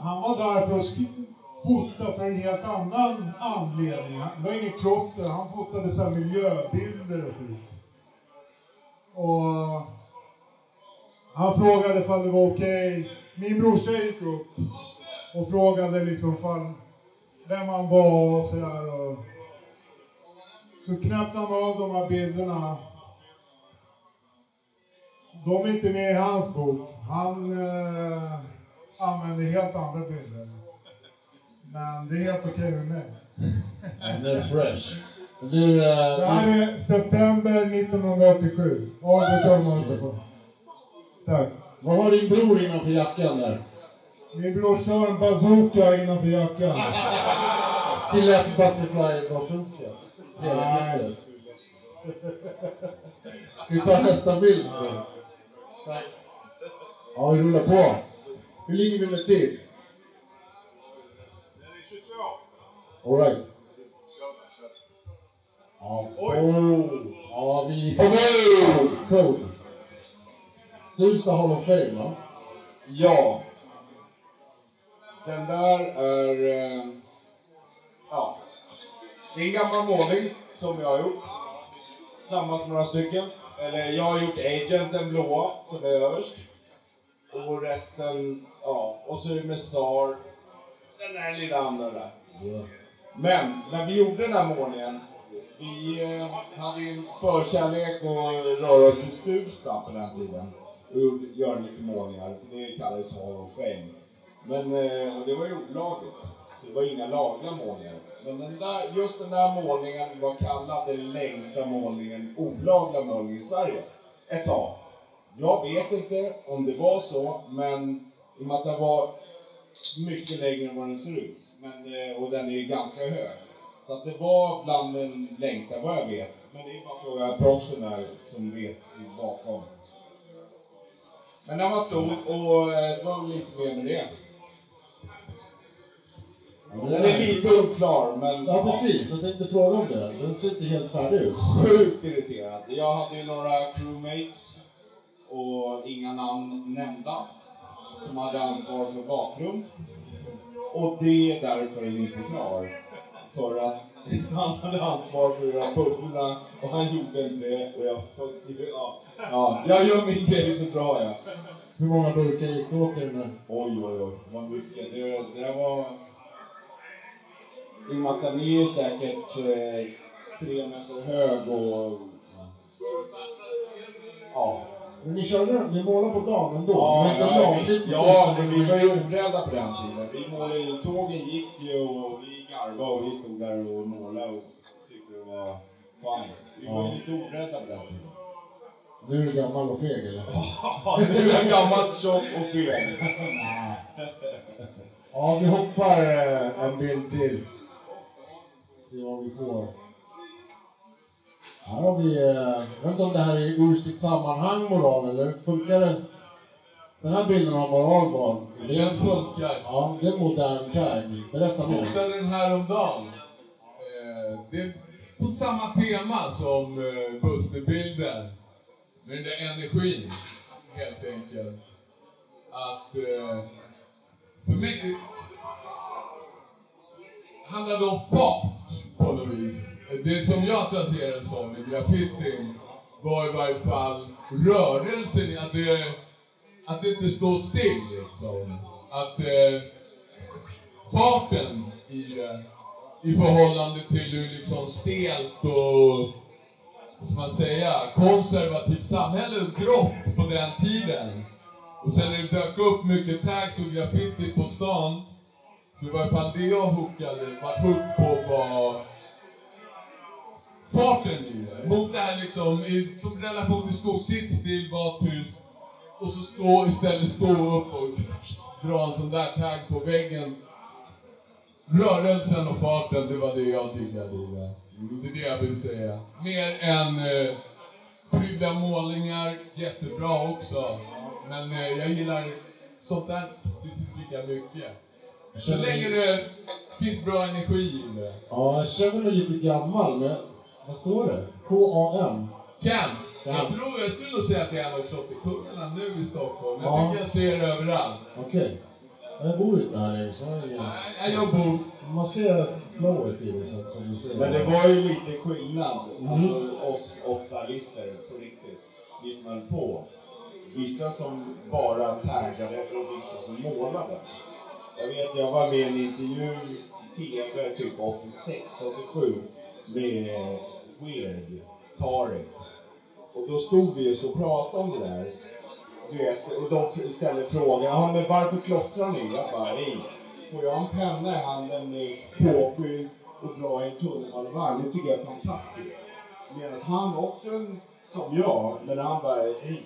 Han 0.00 0.22
var 0.22 0.36
där 0.36 0.66
för 0.66 0.78
att 0.78 0.98
fota 1.66 2.12
för 2.12 2.24
en 2.24 2.36
helt 2.36 2.64
annan 2.64 3.30
anledning. 3.38 4.20
Det 4.36 4.48
var 4.48 4.62
inget 4.62 4.80
klotter, 4.80 5.28
han 5.28 5.52
fotade 5.52 5.90
så 5.90 6.02
här 6.02 6.10
miljöbilder 6.10 7.28
och 7.28 7.34
skit. 7.34 7.84
Och 9.14 9.82
han 11.34 11.54
frågade 11.54 12.00
ifall 12.00 12.22
det 12.22 12.30
var 12.30 12.50
okej. 12.52 13.10
Min 13.34 13.60
brorsa 13.60 13.90
gick 13.90 14.22
upp 14.22 14.46
och 15.34 15.50
frågade 15.50 16.04
liksom 16.04 16.36
vem 17.48 17.68
han 17.68 17.88
var 17.88 18.38
och 18.38 18.44
sådär. 18.44 19.16
Så 20.86 20.96
knäppte 20.96 21.38
han 21.38 21.64
av 21.64 21.78
de 21.78 21.90
här 21.90 22.08
bilderna. 22.08 22.76
De 25.44 25.64
är 25.64 25.68
inte 25.68 25.90
med 25.90 26.10
i 26.10 26.14
hans 26.14 26.54
bok. 26.54 26.90
Han 27.08 27.52
eh, 27.52 28.32
använder 28.98 29.44
helt 29.44 29.74
andra 29.76 30.00
bilder. 30.00 30.48
Men 31.72 32.08
det 32.08 32.14
är 32.16 32.32
helt 32.32 32.46
okej 32.46 32.70
med 32.70 32.86
mig. 32.86 33.04
Den 34.22 34.36
är 34.36 34.42
fresh. 34.42 34.94
Du, 35.40 35.76
Det 35.78 36.22
eh, 36.22 36.28
här 36.28 36.62
är 36.62 36.76
september 36.78 37.50
1987. 37.50 38.90
Albert 39.02 39.42
Tullmansson. 39.42 40.18
Tack. 41.26 41.48
vad 41.80 41.96
har 41.96 42.10
din 42.10 42.28
bror 42.28 42.62
innanför 42.64 42.90
jackan 42.90 43.38
där? 43.38 43.62
Min 44.36 44.54
brorsa 44.54 44.92
har 44.92 45.08
en 45.08 45.18
bazooka 45.20 45.96
innanför 46.02 46.26
jackan. 46.28 46.80
Stilett 48.08 48.56
Butterfly 48.56 49.28
bazooka. 49.28 49.90
Hela 50.40 50.92
kittet. 50.98 51.24
Vi 53.70 53.80
tar 53.80 54.02
nästa 54.02 54.40
bild. 54.40 54.66
då. 54.80 55.17
Ja, 57.16 57.30
vi 57.30 57.40
rullar 57.42 57.66
på. 57.66 57.94
Hur 58.66 58.74
ligger 58.74 58.98
vi 58.98 59.06
med 59.06 59.26
tid? 59.26 59.60
Alright. 63.04 63.38
Ja. 65.80 66.08
Oh. 66.18 66.84
Ja, 67.30 67.64
vi... 67.68 67.96
Code. 69.08 69.38
Stuvsta 70.88 71.32
Hall 71.32 71.52
of 71.52 71.64
Fame, 71.64 71.90
va? 71.92 72.12
Ja. 72.86 73.42
Den 75.26 75.46
där 75.46 75.78
är... 75.80 76.62
eh, 76.78 76.86
Ja. 78.10 78.38
Det 79.34 79.40
är 79.40 79.44
en 79.46 79.52
gammal 79.52 79.86
målning 79.86 80.34
som 80.52 80.80
jag 80.80 80.88
har 80.88 80.98
gjort. 80.98 81.24
Tillsammans 82.20 82.60
med 82.60 82.70
några 82.70 82.84
stycken. 82.86 83.30
Eller 83.60 83.92
jag 83.92 84.04
har 84.04 84.20
gjort 84.20 84.38
Agent, 84.38 84.92
den 84.92 85.08
blåa, 85.08 85.50
som 85.66 85.84
är 85.84 85.88
överst. 85.88 86.36
Och 87.32 87.62
resten, 87.62 88.46
ja. 88.62 89.02
Och 89.06 89.20
så 89.20 89.30
är 89.30 89.34
det 89.34 89.44
med 89.44 89.60
SAR. 89.60 90.16
Den 90.98 91.14
där 91.14 91.38
lilla 91.38 91.58
andra 91.58 91.90
där. 91.90 92.10
Men 93.14 93.60
när 93.72 93.86
vi 93.86 93.98
gjorde 93.98 94.22
den 94.22 94.32
här 94.32 94.54
målningen, 94.54 95.00
vi 95.58 96.02
eh, 96.02 96.60
hade 96.60 96.80
ju 96.80 96.90
en 96.90 97.04
förkärlek 97.20 97.96
att 97.96 98.60
röra 98.60 98.88
oss 98.88 99.02
med 99.02 99.12
Stuvsta 99.12 99.80
på 99.80 99.90
den 99.90 100.14
tiden. 100.14 100.52
Och 100.90 101.36
göra 101.36 101.58
lite 101.58 101.82
målningar, 101.82 102.36
det 102.50 102.78
kallades 102.78 103.18
Hall 103.18 103.36
of 103.36 103.50
Fame. 103.56 103.88
Men 104.44 104.74
eh, 104.74 105.20
och 105.20 105.26
det 105.26 105.34
var 105.34 105.46
ju 105.46 105.56
olagligt, 105.70 106.14
så 106.60 106.66
det 106.66 106.72
var 106.72 106.82
inga 106.82 107.06
lagliga 107.06 107.52
målningar. 107.52 107.94
Men 108.24 108.38
den 108.38 108.58
där, 108.58 108.84
just 108.96 109.18
den 109.18 109.30
där 109.30 109.62
målningen 109.62 110.20
var 110.20 110.34
kallad 110.34 110.88
den 110.88 111.12
längsta 111.12 111.66
målningen, 111.66 112.34
olagliga 112.38 113.04
målningen 113.04 113.36
i 113.36 113.40
Sverige. 113.40 113.82
Ett 114.28 114.44
tag. 114.44 114.74
Jag 115.38 115.62
vet 115.62 115.92
inte 115.92 116.34
om 116.46 116.66
det 116.66 116.76
var 116.76 117.00
så, 117.00 117.40
men 117.48 118.10
i 118.38 118.42
och 118.42 118.46
med 118.46 118.56
att 118.56 118.64
den 118.64 118.80
var 118.80 119.10
mycket 120.06 120.40
längre 120.40 120.70
än 120.70 120.76
vad 120.76 120.88
den 120.88 120.98
ser 120.98 121.18
ut. 121.18 121.38
Men, 121.58 121.72
eh, 121.72 122.22
och 122.22 122.30
den 122.30 122.46
är 122.46 122.52
ju 122.52 122.64
ganska 122.64 123.00
hög. 123.00 123.30
Så 123.86 123.92
att 123.92 124.04
det 124.04 124.16
var 124.18 124.64
bland 124.64 124.94
den 124.94 125.36
längsta 125.38 125.80
vad 125.80 125.98
jag 125.98 126.06
vet. 126.06 126.34
Men 126.52 126.66
det 126.66 126.70
är 126.70 126.84
bara 126.84 126.94
att 126.94 127.02
fråga 127.02 127.38
proffsen 127.38 127.80
där 127.80 128.06
som 128.32 128.54
vet 128.54 128.76
bakom. 129.16 129.62
Men 131.44 131.58
den 131.58 131.70
var 131.70 131.78
stor 131.78 132.12
och 132.26 132.72
eh, 132.72 132.96
det 132.98 133.04
var 133.04 133.20
väl 133.20 133.30
lite 133.30 133.58
mer 133.58 133.74
med 133.74 133.84
det. 133.84 134.08
Den 136.72 137.04
är 137.04 137.18
lite 137.18 137.48
oklar 137.60 138.16
men 138.16 138.44
Ja, 138.46 138.64
precis. 138.64 139.10
Jag 139.10 139.20
tänkte 139.20 139.44
fråga 139.44 139.78
om 139.78 139.88
det. 139.88 140.12
Den 140.22 140.34
ser 140.34 140.48
inte 140.48 140.64
helt 140.64 140.92
färdig 140.92 141.20
ut. 141.20 141.34
sjukt 141.64 142.04
irriterad. 142.04 142.62
Jag 142.68 142.94
hade 142.94 143.18
ju 143.18 143.24
några 143.24 143.72
crewmates 143.76 144.60
och 145.28 145.88
inga 145.88 146.12
namn 146.12 146.74
nämnda 146.74 147.26
som 147.98 148.16
hade 148.16 148.40
ansvar 148.40 148.84
för 148.84 149.02
bakgrund. 149.02 149.64
Och 150.74 150.96
det 151.00 151.38
är 151.38 151.40
därför 151.40 151.82
den 151.82 151.96
inte 151.96 152.18
är 152.18 152.30
klar. 152.30 152.82
För 153.34 153.58
att 153.68 153.78
han 154.32 154.58
hade 154.58 154.82
ansvar 154.82 155.30
för 155.30 155.48
att 155.48 155.54
göra 155.54 155.74
bubblorna 155.74 156.36
och 156.62 156.68
han 156.68 156.96
gjorde 156.96 157.28
inte 157.28 157.48
det 157.48 157.72
och 157.78 157.84
jag 157.86 158.02
följde, 158.16 158.64
ja, 158.70 159.00
ja, 159.16 159.62
jag 159.68 159.86
gör 159.86 160.06
min 160.06 160.24
grej 160.26 160.54
så 160.54 160.78
drar 160.78 161.00
jag. 161.00 161.14
Hur 161.76 161.86
många 161.86 162.14
burkar 162.14 162.46
gick 162.46 162.70
det 162.70 162.76
åt 162.76 162.96
i 162.96 163.00
den 163.00 163.18
där? 163.18 163.30
Oj, 163.48 163.84
oj, 163.84 164.02
oj. 164.02 164.12
Var 164.32 164.42
mycket. 164.42 164.92
Det, 164.92 165.00
det 165.34 165.40
där 165.46 165.56
var... 165.56 165.84
I 167.88 167.92
och 167.92 167.96
med 167.96 168.12
att 168.12 168.22
den 168.22 168.40
är 168.40 168.44
ju 168.44 168.66
säkert 168.66 169.36
eh, 169.36 169.86
tre 170.40 170.66
meter 170.66 171.06
hög 171.06 171.48
och... 171.48 171.98
Ja. 174.34 174.62
Men 175.04 175.14
ni 175.14 175.24
körde 175.24 175.52
ni 175.72 175.84
målade 175.84 176.12
på 176.12 176.20
dagen 176.30 176.56
ändå? 176.56 176.72
Ja, 176.72 177.14
ja, 177.18 177.56
visst. 177.58 177.92
ja, 177.92 178.36
men 178.38 178.50
vi 178.50 178.64
var 178.64 178.76
ju 178.76 178.90
orädda 178.90 179.40
på 179.40 179.54
den 179.54 179.74
tiden. 179.74 180.08
Vi 180.12 180.30
målade 180.30 180.82
tågen 180.82 181.18
gick 181.18 181.48
ju 181.60 181.80
och 181.80 182.20
vi 182.22 182.46
garvade 182.50 182.92
och 182.92 183.06
vi 183.06 183.12
stod 183.12 183.40
där 183.40 183.58
och 183.58 183.88
målade 183.88 184.32
och 184.32 184.44
tyckte 184.88 185.14
det 185.14 185.24
var 185.24 185.56
fine. 186.00 186.34
Vi 186.60 186.66
var 186.66 186.88
ju 186.88 186.94
lite 186.94 187.12
orädda 187.12 187.60
på 187.60 187.66
den 187.66 187.78
tiden. 187.78 188.08
Nu 189.08 189.16
är 189.22 189.24
du 189.24 189.32
gammal 189.32 189.70
och 189.70 189.80
feg 189.80 190.06
eller? 190.06 190.22
Ja, 190.84 190.98
nu 191.00 191.30
är 191.30 191.34
jag 191.34 191.46
gammal, 191.48 191.96
tjock 191.96 192.22
och 192.36 192.52
feg. 192.52 192.98
Ja, 195.12 195.38
vi 195.40 195.46
hoppar 195.46 196.02
eh, 196.02 196.64
en 196.64 196.78
bild 196.78 197.10
till. 197.10 197.44
Se 198.90 199.02
vad 199.04 199.24
vi 199.24 199.30
får. 199.30 199.66
Här 201.62 201.82
har 201.82 201.98
vi, 201.98 202.16
eh, 202.16 202.24
jag 202.24 202.82
vet 202.82 202.90
inte 202.90 203.02
om 203.02 203.12
det 203.12 203.18
här 203.18 203.36
är 203.36 203.40
ur 203.40 203.76
sitt 203.76 204.00
sammanhang 204.00 204.62
moral 204.62 205.10
eller 205.10 205.32
funkar 205.44 205.80
det? 205.80 206.02
Den 207.00 207.12
här 207.12 207.24
bilden 207.24 207.54
av 207.54 207.70
moral 207.70 208.12
var, 208.12 208.46
det 208.68 208.74
är, 208.76 208.84
Den 208.84 208.98
funkar. 208.98 209.62
ja, 209.64 209.98
det 210.00 210.06
är 210.08 210.12
en 210.12 210.18
modern 210.18 210.72
tag. 210.72 211.02
Berätta 211.32 211.68
mer. 211.68 211.84
fotade 211.84 212.16
den 212.16 212.24
häromdagen. 212.26 213.02
Eh, 213.78 214.40
det 214.50 214.60
är 214.60 214.72
på 215.18 215.28
samma 215.28 215.74
tema 215.74 216.30
som 216.30 216.78
eh, 216.78 217.22
Busterbilden. 217.22 218.26
Med 219.04 219.16
den 219.16 219.24
där 219.24 219.52
energin, 219.54 220.10
helt 220.74 221.04
enkelt. 221.14 221.60
Att... 222.52 222.92
För 224.44 224.52
mig 224.52 224.96
handlar 227.46 227.78
det 227.78 227.86
om 227.86 228.00
fart 228.10 228.58
på 228.98 229.12
något 229.12 229.28
vis. 229.28 229.80
Det 230.04 230.22
som 230.22 230.44
jag 230.44 230.70
tracerar 230.70 231.16
det 231.16 231.24
som 231.24 231.56
i 231.56 231.70
graffitin 231.70 232.54
var 233.00 233.28
i 233.28 233.32
varje 233.32 233.60
fall 233.60 234.08
rörelsen, 234.30 235.38
att 235.38 235.52
det, 235.52 235.94
att 236.66 236.82
det 236.82 236.88
inte 236.88 237.08
står 237.08 237.38
still 237.38 237.82
liksom. 237.90 238.58
Att 238.90 239.20
eh, 239.20 239.62
farten 240.92 241.64
i 241.88 242.02
det 242.02 242.44
i 243.02 243.14
förhållande 243.14 243.80
till 243.88 244.10
hur 244.10 244.38
liksom 244.38 244.66
stelt 244.66 245.44
och 245.44 246.08
vad 246.98 247.08
ska 247.08 247.20
man 247.20 247.30
säga, 247.30 247.72
konservativt 247.94 248.88
samhälle 248.88 249.40
och 249.40 249.62
grått 249.62 250.16
på 250.16 250.22
den 250.22 250.50
tiden. 250.60 251.24
Och 251.84 251.92
sen 251.92 252.12
när 252.12 252.18
det 252.18 252.28
dök 252.28 252.58
upp 252.58 252.84
mycket 252.84 253.22
tags 253.22 253.58
och 253.58 253.72
graffiti 253.72 254.32
på 254.34 254.44
stan, 254.44 255.02
så 255.80 255.86
i 255.86 255.90
varje 255.90 256.10
fall 256.10 256.32
det 256.36 256.46
jag 256.46 256.66
hookade, 256.66 257.26
vart 257.42 257.58
hooked 257.58 257.96
på 257.96 258.32
var 258.32 258.84
farten 260.72 261.24
i 261.24 261.46
det. 261.50 261.68
Mot 261.68 261.92
det 261.92 261.98
här 261.98 262.20
liksom, 262.20 262.64
i, 262.64 262.96
som 262.96 263.22
relation 263.22 263.68
till 263.68 263.78
skog, 263.78 264.00
sitt 264.00 264.32
still, 264.32 264.70
var 264.72 264.98
tyst. 265.00 265.42
Och 265.98 266.10
så 266.10 266.22
stå, 266.22 266.66
istället 266.66 267.08
stå 267.08 267.30
upp 267.30 267.74
och 267.74 267.90
dra 268.62 268.86
en 268.86 268.92
sån 268.92 269.10
där 269.10 269.32
tag 269.32 269.58
på 269.68 269.78
väggen. 269.78 270.36
Rörelsen 271.66 272.48
och 272.48 272.58
farten, 272.60 273.06
det 273.06 273.16
var 273.16 273.34
det 273.34 273.42
jag 273.42 273.76
diggade 273.76 274.14
i 274.14 274.26
det. 274.26 274.54
Det 275.02 275.08
är 275.08 275.12
det 275.14 275.28
jag 275.28 275.38
vill 275.38 275.60
säga. 275.60 276.00
Mer 276.24 276.58
än 276.60 276.98
eh, 276.98 277.34
prydda 278.10 278.52
målningar, 278.52 279.38
jättebra 279.54 280.30
också. 280.30 280.78
Men 281.28 281.52
eh, 281.52 281.68
jag 281.68 281.90
gillar 281.90 282.24
sånt 282.82 283.06
där 283.06 283.32
precis 283.62 283.96
lika 283.96 284.26
mycket. 284.26 284.87
Så 285.40 285.50
länge 285.56 285.88
det 285.88 286.20
finns 286.78 287.04
bra 287.04 287.24
energi 287.24 287.60
i 287.62 288.00
det. 288.00 288.12
Ja, 288.30 288.58
jag 288.58 288.68
känner 288.68 289.02
mig 289.02 289.12
lite 289.12 289.46
gammal, 289.46 289.98
men 289.98 290.16
vad 290.66 290.76
står 290.76 291.06
det? 291.06 291.26
K-A-M? 291.48 292.26
Camp! 292.62 292.98
Jag 293.24 293.48
tror, 293.48 293.80
jag 293.80 293.92
skulle 293.92 294.10
nog 294.10 294.22
säga 294.22 294.42
att 294.42 294.50
det 294.50 294.58
är 294.60 294.68
en 294.68 294.74
av 294.74 294.82
klotterkungarna 294.82 295.74
nu 295.74 296.00
i 296.00 296.04
Stockholm. 296.04 296.62
Jag 296.62 296.72
Ja. 296.72 296.86
tycker 296.88 296.98
jag 296.98 297.08
ser 297.08 297.38
det 297.38 297.46
överallt. 297.46 297.96
Okej. 298.26 298.56
Jag 299.22 299.38
bor 299.38 299.62
inte 299.62 299.78
här 299.78 300.12
så 300.18 300.24
jag. 300.24 300.62
Nej, 301.02 301.12
jag 301.12 301.30
bor... 301.30 301.58
Man 301.94 302.08
ser 302.08 302.46
flowet 302.78 303.20
i 303.22 303.30
det 303.32 303.46
som, 303.46 303.92
du 303.92 303.98
ser. 304.08 304.14
Men 304.18 304.32
det 304.32 304.44
var 304.44 304.68
ju 304.68 304.82
lite 304.82 305.18
skillnad. 305.24 305.78
Mm. 305.98 306.12
Alltså 306.12 306.34
oss 306.62 306.96
åttalister 307.06 307.82
på 308.10 308.18
riktigt. 308.18 308.60
Vi 309.04 309.10
som 309.14 309.26
höll 309.26 309.40
på. 309.40 309.84
Vissa 310.56 310.84
som 310.84 311.34
bara 311.50 311.94
taggade 311.94 312.58
och 312.62 312.96
vissa 312.96 313.16
som 313.26 313.42
målade. 313.42 313.96
Jag 314.80 314.88
vet, 314.88 315.14
jag 315.14 315.30
var 315.30 315.48
med 315.48 315.58
i 315.58 315.62
en 315.62 315.78
intervju 315.78 316.32
i 316.32 316.96
TV 316.96 317.56
typ 317.56 317.80
86, 317.80 318.62
87 318.92 319.22
med 319.66 320.38
Weird, 320.78 321.40
Tareq. 321.78 322.26
Och 323.12 323.28
då 323.28 323.38
stod 323.38 323.74
vi 323.74 323.88
just 323.88 324.04
och 324.04 324.14
pratade 324.14 324.62
om 324.62 324.70
det 324.70 324.88
där. 324.88 325.10
Du 325.90 325.98
vet, 325.98 326.32
och 326.32 326.50
de 326.50 326.90
ställde 326.90 327.24
frågan, 327.24 327.64
ja 327.64 327.92
men 327.92 328.08
varför 328.08 328.36
klottrar 328.36 328.92
ni? 328.92 329.14
Jag 329.14 329.30
bara, 329.32 329.44
hej, 329.44 329.76
får 330.32 330.44
jag 330.44 330.58
en 330.58 330.68
penna 330.68 331.20
i 331.20 331.24
handen 331.24 331.70
med 331.70 331.94
påfyll 332.18 332.88
och 333.22 333.40
dra 333.40 333.64
i 333.64 333.70
en 333.70 333.78
tunnelbanevagn, 333.78 334.62
det 334.64 334.72
tycker 334.72 334.88
jag 334.88 335.00
är 335.00 335.04
fantastiskt. 335.04 335.76
Medan 336.36 336.58
han 336.62 336.96
också 336.96 337.28
en 337.28 337.60
som 337.84 338.18
jag, 338.18 338.58
men 338.64 338.78
han 338.78 339.02
bara, 339.02 339.22
hej, 339.22 339.62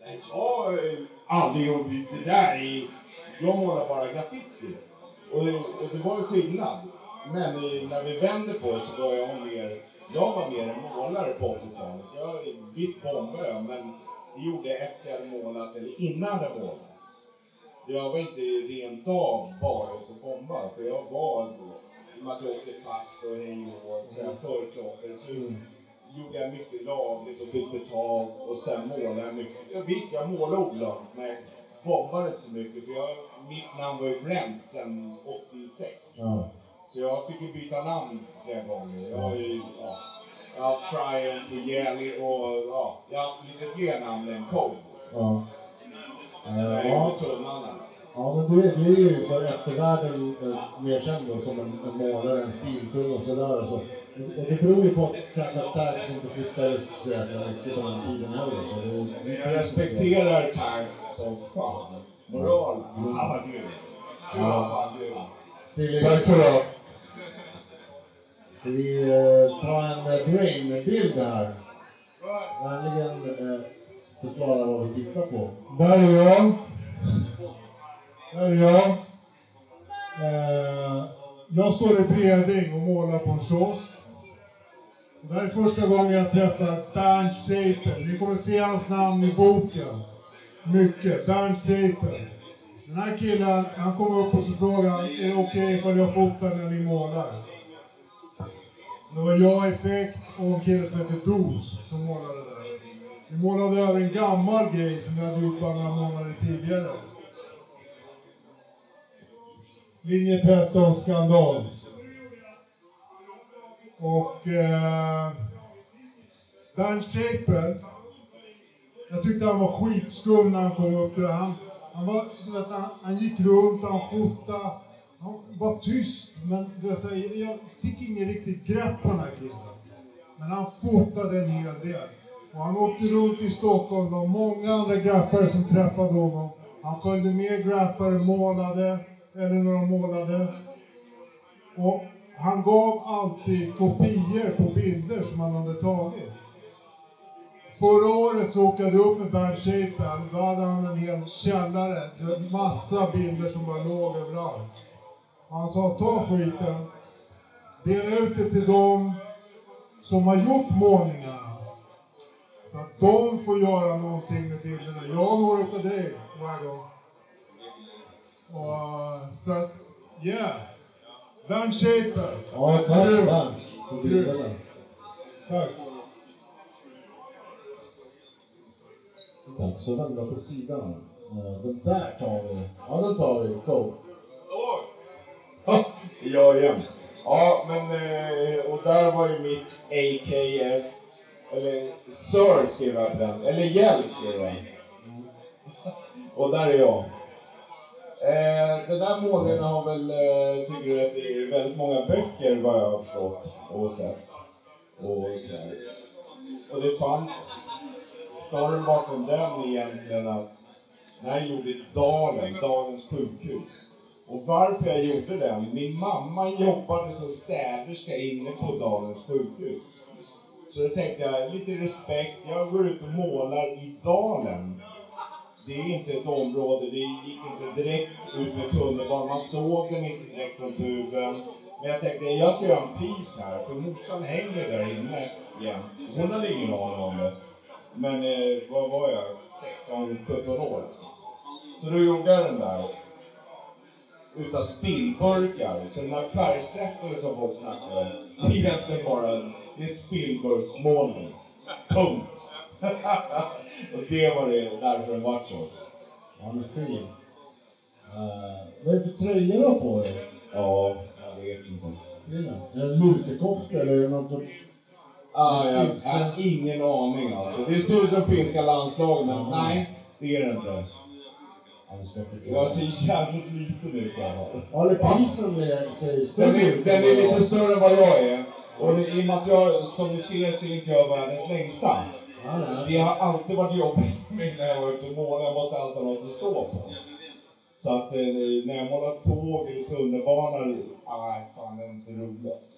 nej, 0.00 0.20
jag 0.28 0.36
har 0.36 0.78
aldrig 1.26 1.66
gjort 1.66 1.86
det 2.10 2.30
där 2.30 2.62
i, 2.62 2.88
jag 3.42 3.58
målar 3.58 3.88
bara 3.88 4.12
graffiti. 4.12 4.74
Och 5.32 5.44
det, 5.44 5.56
och 5.56 5.88
det 5.92 5.98
var 5.98 6.16
ju 6.18 6.22
skillnad. 6.22 6.78
Men 7.32 7.64
i, 7.64 7.86
när 7.86 8.02
vi 8.02 8.18
vände 8.18 8.52
på 8.52 8.72
det 8.72 8.80
så 8.80 9.02
var 9.02 9.14
jag 9.14 9.28
mer, 9.46 9.82
jag 10.14 10.32
var 10.32 10.50
mer 10.50 10.62
en 10.62 10.82
målare 10.82 11.32
på 11.32 11.44
80-talet. 11.44 12.04
Jag, 12.16 12.54
visst 12.74 13.02
bombade 13.02 13.48
jag, 13.48 13.64
men 13.64 13.92
det 14.36 14.42
gjorde 14.42 14.68
jag 14.68 14.80
efter 14.80 15.10
jag 15.10 15.18
hade 15.18 15.30
målat 15.30 15.76
eller 15.76 16.00
innan 16.00 16.42
jag 16.42 16.58
målat. 16.58 16.78
Jag 17.86 18.10
var 18.10 18.18
inte 18.18 18.40
rent 18.40 19.08
av 19.08 19.52
bara 19.60 19.84
ute 19.84 20.12
och 20.12 20.20
bomba, 20.22 20.68
för 20.76 20.82
jag 20.82 21.02
var 21.10 21.44
i 22.16 22.20
och 22.20 22.24
med 22.24 22.32
att 22.32 22.42
jag 22.42 22.50
åkte 22.50 22.72
fast 22.84 23.24
och 23.24 23.36
hej 23.36 23.74
och 23.86 24.10
så 24.10 24.22
här 24.22 24.34
förklotter 24.34 25.14
så 25.14 25.32
gjorde 26.18 26.38
jag 26.38 26.52
mycket 26.52 26.84
lagligt 26.84 27.42
och 27.42 27.48
fick 27.48 27.72
betalt 27.72 28.30
och 28.48 28.56
sen 28.56 28.88
målade 28.88 29.20
jag 29.20 29.34
mycket. 29.34 29.56
Ja, 29.72 29.80
visst, 29.86 30.12
jag 30.12 30.30
målade 30.30 30.56
olagligt 30.56 31.14
men 31.14 31.36
jag 31.82 31.92
bombade 31.92 32.28
inte 32.28 32.40
så 32.40 32.52
mycket 32.54 32.84
för 32.84 32.92
jag, 32.92 33.08
mitt 33.48 33.78
namn 33.78 33.98
var 34.00 34.08
ju 34.08 34.20
bränt 34.20 34.62
sedan 34.68 35.16
86. 35.52 36.18
Ja. 36.18 36.48
Så 36.88 37.00
jag 37.00 37.26
fick 37.26 37.40
ju 37.40 37.52
byta 37.52 37.82
namn 37.84 38.18
flera 38.44 38.62
gånger. 38.62 38.98
Jag 39.16 39.22
har 39.22 39.34
ju, 39.34 39.56
ja, 39.82 39.96
jag 40.56 40.62
har 40.62 40.78
Triumph 40.90 41.52
och 41.52 41.68
Jelly 41.68 42.18
och 42.20 42.68
ja, 42.68 42.98
jag 43.10 43.20
har 43.20 43.34
lite 43.52 43.76
fler 43.76 44.00
namn 44.00 44.28
än 44.28 44.44
Code. 44.50 44.74
Ja. 45.14 45.42
Jag 46.46 46.58
Eh, 46.58 46.86
gjorde 46.86 47.42
ja. 47.42 47.74
ja, 48.14 48.34
men 48.34 48.50
du 48.50 48.68
är, 48.68 48.76
du 48.76 48.92
är 48.94 49.10
ju 49.10 49.26
för 49.28 49.44
eftervärlden 49.44 50.36
eh, 50.42 50.82
mer 50.82 51.00
känd 51.00 51.28
då 51.28 51.40
som 51.40 51.60
en, 51.60 51.78
en 51.84 51.96
målare, 51.96 52.42
en 52.42 52.52
stilkung 52.52 53.12
och 53.14 53.22
sådär. 53.22 53.66
Så. 53.66 53.80
Det 54.16 54.62
beror 54.62 54.84
ju 54.84 54.94
på 54.94 55.06
att 55.06 55.34
kanske 55.34 55.60
att 55.60 55.74
tags 55.74 56.14
inte 56.14 56.28
flyttades 56.28 56.88
så 56.88 57.10
jäkla 57.10 57.40
mycket 57.46 57.74
på 57.74 57.80
den 57.80 58.00
tiden 58.00 58.34
heller. 58.34 58.62
Så 58.70 59.14
det, 59.24 59.34
Jag 59.34 59.54
respekterar 59.54 60.52
tags 60.52 61.04
som 61.12 61.36
fan. 61.54 61.94
Moral, 62.26 62.82
han 62.94 63.04
var 63.04 63.46
grym. 63.46 63.62
Du 64.34 64.40
var 64.40 64.92
grym. 64.98 66.04
Tack 66.04 66.22
så 66.22 66.32
du 66.32 66.62
Ska 68.60 68.70
vi 68.70 69.02
eh, 69.02 69.60
ta 69.60 69.86
en 69.86 69.98
eh, 69.98 70.28
brain-bild 70.28 71.14
här? 71.14 71.54
Vänligen 72.64 73.22
eh, 73.22 73.60
förklara 74.20 74.64
vad 74.64 74.88
vi 74.88 74.94
tittar 74.94 75.26
på. 75.26 75.50
Där 75.78 75.98
är 75.98 76.24
jag. 76.24 76.52
Där 78.32 78.42
är 78.42 78.54
jag. 78.54 78.88
Eh, 80.20 81.04
jag 81.48 81.74
står 81.74 82.00
i 82.00 82.02
Bredäng 82.02 82.72
och 82.72 82.80
målar 82.80 83.18
på 83.18 83.30
en 83.30 83.40
kiosk. 83.40 83.92
Det 85.22 85.34
här 85.34 85.44
är 85.44 85.48
första 85.48 85.86
gången 85.86 86.12
jag 86.12 86.30
träffar 86.30 86.94
Bernt 86.94 87.36
Seiper. 87.36 88.00
Ni 88.06 88.18
kommer 88.18 88.34
se 88.34 88.58
hans 88.58 88.88
namn 88.88 89.24
i 89.24 89.32
boken. 89.32 90.00
Mycket. 90.64 91.26
Bernt 91.26 91.58
Seiper. 91.58 92.32
Den 92.86 92.96
här 92.96 93.18
killen, 93.18 93.64
han 93.76 93.96
kommer 93.96 94.26
upp 94.26 94.34
och 94.34 94.44
så 94.44 94.52
frågar 94.52 94.90
han, 94.90 95.04
är 95.04 95.28
det 95.28 95.34
okej 95.34 95.74
ifall 95.74 95.98
jag 95.98 96.14
fotar 96.14 96.56
när 96.56 96.70
ni 96.70 96.80
målar? 96.80 97.32
Det 99.14 99.20
var 99.20 99.36
jag, 99.36 99.68
Effekt 99.68 100.18
och 100.38 100.44
en 100.44 100.60
kille 100.60 100.88
som 100.88 100.98
hette 100.98 101.14
Dos 101.24 101.88
som 101.88 102.04
målade 102.04 102.34
där. 102.34 102.80
Vi 103.28 103.36
målade 103.36 103.80
över 103.80 104.00
en 104.00 104.12
gammal 104.12 104.70
grej 104.72 104.98
som 104.98 105.14
vi 105.14 105.26
hade 105.26 105.40
gjort 105.40 105.60
bara 105.60 105.74
några 105.74 105.90
månader 105.90 106.36
tidigare. 106.40 106.90
Linje 110.02 110.44
13 110.46 110.94
skandal. 111.00 111.64
Och 114.00 114.48
eh, 114.48 115.32
Bernt 116.76 117.04
Seipel... 117.04 117.74
jag 119.10 119.22
tyckte 119.22 119.46
han 119.46 119.60
var 119.60 119.72
skitskum 119.72 120.52
när 120.52 120.60
han 120.60 120.70
kom 120.70 120.94
upp 120.94 121.16
där. 121.16 121.32
Han, 121.32 121.52
han, 121.92 122.06
var, 122.06 122.24
vet, 122.58 122.70
han, 122.70 122.88
han 123.02 123.16
gick 123.16 123.40
runt, 123.40 123.82
han 123.82 124.00
fotade. 124.10 124.70
Han 125.18 125.34
var 125.58 125.78
tyst, 125.78 126.32
men 126.44 126.70
vet, 126.88 127.04
jag 127.34 127.58
fick 127.80 128.08
ingen 128.08 128.28
riktigt 128.28 128.66
grepp 128.66 129.02
på 129.02 129.08
den 129.08 129.18
här 129.18 129.30
killen. 129.38 129.56
Men 130.38 130.50
han 130.50 130.66
fotade 130.82 131.42
en 131.42 131.50
hel 131.50 131.80
del. 131.80 132.08
Och 132.54 132.64
han 132.64 132.76
åkte 132.76 133.04
runt 133.04 133.40
i 133.40 133.50
Stockholm. 133.50 134.04
Det 134.04 134.10
var 134.10 134.26
många 134.26 134.74
andra 134.74 134.96
graffare 134.96 135.46
som 135.46 135.64
träffade 135.64 136.12
honom. 136.12 136.50
Han 136.82 137.00
följde 137.00 137.30
med 137.30 137.64
graffare, 137.64 138.18
målade, 138.18 138.98
eller 139.34 139.54
när 139.54 139.72
de 139.72 139.90
målade. 139.90 140.48
Och 141.76 142.04
han 142.40 142.62
gav 142.62 143.02
alltid 143.06 143.78
kopior 143.78 144.56
på 144.56 144.62
bilder 144.62 145.22
som 145.22 145.40
han 145.40 145.54
hade 145.54 145.74
tagit. 145.74 146.32
Förra 147.78 148.08
året 148.08 148.52
så 148.52 148.68
åkte 148.68 148.82
jag 148.82 148.94
upp 148.94 149.18
med 149.18 149.30
Bernt 149.30 150.32
Då 150.32 150.42
hade 150.42 150.62
han 150.62 150.86
en 150.86 150.98
hel 150.98 151.26
källare. 151.26 152.10
Det 152.18 152.24
var 152.24 152.62
massa 152.62 153.10
bilder 153.10 153.48
som 153.48 153.66
bara 153.66 153.84
låg 153.84 154.16
överallt. 154.16 154.72
Och 155.48 155.56
han 155.56 155.68
sa, 155.68 155.90
ta 155.98 156.26
skiten. 156.26 156.86
Dela 157.84 158.16
ut 158.16 158.36
det 158.36 158.50
till 158.50 158.66
dem 158.66 159.12
som 160.02 160.26
har 160.26 160.36
gjort 160.36 160.70
målningarna. 160.70 161.56
Så 162.72 162.78
att 162.78 163.00
de 163.00 163.44
får 163.44 163.60
göra 163.60 163.96
någonting 163.96 164.48
med 164.48 164.62
bilderna. 164.62 165.06
Jag 165.08 165.24
har 165.26 165.38
några 165.38 165.62
utav 165.62 165.82
dig 165.82 166.14
varje 166.40 166.68
gång. 166.68 166.84
Och, 168.50 169.34
så 169.34 169.52
att, 169.52 169.72
yeah. 170.22 170.69
Bernt 171.50 171.74
Schaefer. 171.74 172.38
Ja, 172.54 172.78
tack. 172.86 173.10
Tack. 175.48 175.70
Dags 179.58 179.88
att 179.88 179.98
vända 179.98 180.26
på 180.26 180.34
sidan. 180.34 180.94
Eh, 181.30 181.62
Den 181.62 181.80
där 181.84 182.16
tar 182.18 182.42
vi. 182.42 182.68
Ja, 182.88 182.96
den 182.96 183.16
tar 183.16 183.42
vi. 183.42 183.58
Go. 183.66 183.92
Jag 186.22 186.58
igen. 186.58 186.82
Ja, 187.24 187.64
men 187.68 187.80
eh, 187.80 188.64
och 188.64 188.82
där 188.84 189.12
var 189.12 189.28
ju 189.28 189.38
mitt 189.38 189.80
AKS, 189.90 191.02
eller 191.52 191.92
Sir 192.12 192.66
skrev 192.68 192.94
jag 192.94 193.12
på 193.12 193.18
den, 193.18 193.44
eller 193.44 193.62
Hjälp 193.62 194.06
skrev 194.08 194.42
jag. 194.46 194.54
Och 196.34 196.50
där 196.50 196.66
är 196.66 196.78
jag. 196.78 197.04
Eh, 198.22 198.88
den 198.88 198.98
där 198.98 199.20
målningen 199.20 199.64
har 199.64 199.84
väl 199.84 200.10
eh, 200.10 200.74
figurerat 200.74 201.16
i 201.16 201.46
väldigt 201.46 201.76
många 201.76 202.06
böcker 202.06 202.56
vad 202.56 202.76
jag 202.80 202.90
har 202.90 203.02
förstått 203.02 203.54
och 203.70 203.90
sett. 203.90 204.30
Och, 204.98 205.40
så 205.40 205.56
här. 205.56 205.78
och 206.74 206.82
det 206.82 206.98
fanns, 206.98 207.52
storyn 208.32 208.84
bakom 208.84 209.26
den 209.26 209.64
egentligen 209.64 210.28
att 210.28 210.52
när 211.22 211.38
jag 211.38 211.46
gjorde 211.46 211.74
Dalen, 211.94 212.56
Dagens 212.60 213.08
sjukhus, 213.08 213.90
och 214.26 214.42
varför 214.46 214.86
jag 214.86 215.04
gjorde 215.04 215.36
den? 215.36 215.74
Min 215.74 215.98
mamma 215.98 216.48
jobbade 216.48 217.12
som 217.12 217.28
städerska 217.28 218.16
inne 218.16 218.50
på 218.50 218.78
Dalens 218.78 219.26
sjukhus. 219.26 219.82
Så 220.70 220.82
då 220.82 220.88
tänkte 220.88 221.22
jag, 221.22 221.54
lite 221.54 221.72
respekt, 221.72 222.38
jag 222.48 222.70
går 222.70 222.88
ut 222.88 223.02
och 223.02 223.08
målar 223.08 223.66
i 223.66 223.96
Dalen. 224.02 224.82
Det 225.70 225.80
är 225.80 225.94
inte 225.94 226.12
ett 226.12 226.26
område, 226.26 226.90
det 226.90 226.96
gick 226.96 227.40
inte 227.52 227.82
direkt 227.82 228.10
ut 228.38 228.54
med 228.56 228.70
tunnelbanan, 228.70 229.28
man 229.28 229.40
såg 229.40 229.92
den 229.92 230.04
inte 230.04 230.36
direkt 230.36 230.56
från 230.56 230.72
tuben. 230.72 231.36
Men 231.80 231.90
jag 231.90 232.00
tänkte, 232.00 232.24
jag 232.24 232.54
ska 232.54 232.66
göra 232.66 232.82
en 232.82 232.98
piece 232.98 233.42
här, 233.42 233.64
för 233.64 233.74
morsan 233.74 234.22
hänger 234.22 234.68
där 234.68 234.98
inne 234.98 235.30
igen. 235.60 235.82
Hon 236.16 236.30
hade 236.30 236.52
ingen 236.52 236.74
aning 236.74 237.00
om 237.00 237.16
det. 237.16 237.32
Men 237.94 238.14
eh, 238.24 238.62
vad 238.70 238.90
var 238.90 239.10
jag? 239.10 239.24
16-17 240.28 240.58
år. 240.58 240.84
Så 241.80 241.90
då 241.90 241.98
gjorde 241.98 242.32
jag 242.32 242.44
den 242.46 242.60
där 242.60 242.84
utav 244.36 244.62
spillburkar. 244.62 245.86
Så 245.88 246.00
den 246.00 246.12
här 246.12 246.28
färgsättningen 246.28 247.20
som 247.20 247.36
folk 247.36 247.54
snackar 247.54 247.96
om, 247.96 248.08
det 248.36 248.46
är 248.46 248.56
egentligen 248.56 249.04
bara 249.04 249.32
det 249.76 249.82
är 249.82 249.86
spillburksmålning. 249.86 251.34
Punkt. 251.88 252.46
och 253.94 254.00
det 254.08 254.34
var 254.34 254.48
det 254.48 254.70
därför 254.80 255.12
det 255.12 255.18
vart 255.18 255.48
så. 255.48 255.66
Han 256.40 256.64
är 256.64 256.86
fin. 256.86 256.96
Uh, 256.96 257.06
vad 258.84 258.94
är 258.94 258.98
det 258.98 259.04
för 259.04 259.24
tröja 259.24 259.56
du 259.56 259.64
har 259.66 259.74
på 259.74 260.02
dig? 260.02 260.16
Ja, 260.54 260.96
jag 261.36 261.44
vet 261.44 261.66
inte. 261.66 261.86
Är 262.74 262.86
det 262.86 262.94
en 262.94 263.00
lusekofta 263.00 263.80
eller 263.80 263.92
är 263.92 264.00
det 264.00 264.08
någon 264.08 264.28
sorts... 264.28 264.50
Ah, 265.32 265.70
jag, 265.70 265.86
har 266.04 266.32
ingen 266.36 266.82
aning 266.82 267.32
alltså. 267.32 267.64
Det 267.68 267.80
ser 267.80 268.04
ut 268.04 268.10
som 268.10 268.22
finska 268.22 268.62
landslaget, 268.62 269.26
men 269.26 269.50
nej, 269.50 269.98
det 270.18 270.36
är 270.36 270.46
det 270.46 270.56
inte. 270.56 270.68
Ja. 270.68 270.84
Jag 272.46 272.70
ser 272.70 273.08
jävligt 273.08 273.52
liten 273.52 274.00
ut 274.00 274.18
i 274.18 274.22
alla 274.22 274.34
fall. 274.34 274.60
Ja, 274.72 274.86
eller 274.86 275.18
pisen 275.18 275.54
är, 275.54 275.90
säger 275.90 276.16
Den 276.16 276.26
större 276.26 276.60
är, 276.60 276.84
den 276.84 277.04
är 277.04 277.28
lite 277.28 277.42
större 277.42 277.74
än 277.74 277.80
vad 277.80 277.92
jag 277.92 278.18
är. 278.18 278.44
Och 278.78 278.98
i 278.98 279.22
och 279.22 279.26
med 279.26 279.36
att 279.36 279.46
jag, 279.46 279.88
som 279.88 280.08
ni 280.08 280.18
ser, 280.18 280.50
så 280.50 280.66
är 280.66 280.74
inte 280.74 280.90
jag 280.90 281.08
världens 281.08 281.48
längsta. 281.48 282.04
Ja. 282.44 282.84
Det 282.88 282.96
har 282.96 283.14
alltid 283.14 283.56
varit 283.56 283.78
jobbigt 283.78 284.14
för 284.28 284.34
mig 284.34 284.54
när 284.58 284.66
jag 284.66 284.80
var 284.80 284.92
ute 284.92 285.06
och 285.08 285.16
målade. 285.16 285.44
Jag 285.44 285.54
måste 285.54 285.76
alltid 285.76 286.02
ha 286.02 286.10
något 286.10 286.24
att 286.24 286.30
stå 286.30 286.52
på. 286.52 286.66
Så 287.76 287.90
att 287.90 288.12
eh, 288.12 288.18
när 288.66 288.74
jag 288.74 288.90
målar 288.90 289.12
tåg 289.12 289.68
eller 289.68 289.82
tunnelbana, 289.82 290.58
nej 290.58 291.46
fan 291.56 291.76
det 291.76 291.84
är 291.84 291.88
inte 291.88 292.10
roligt. 292.10 292.68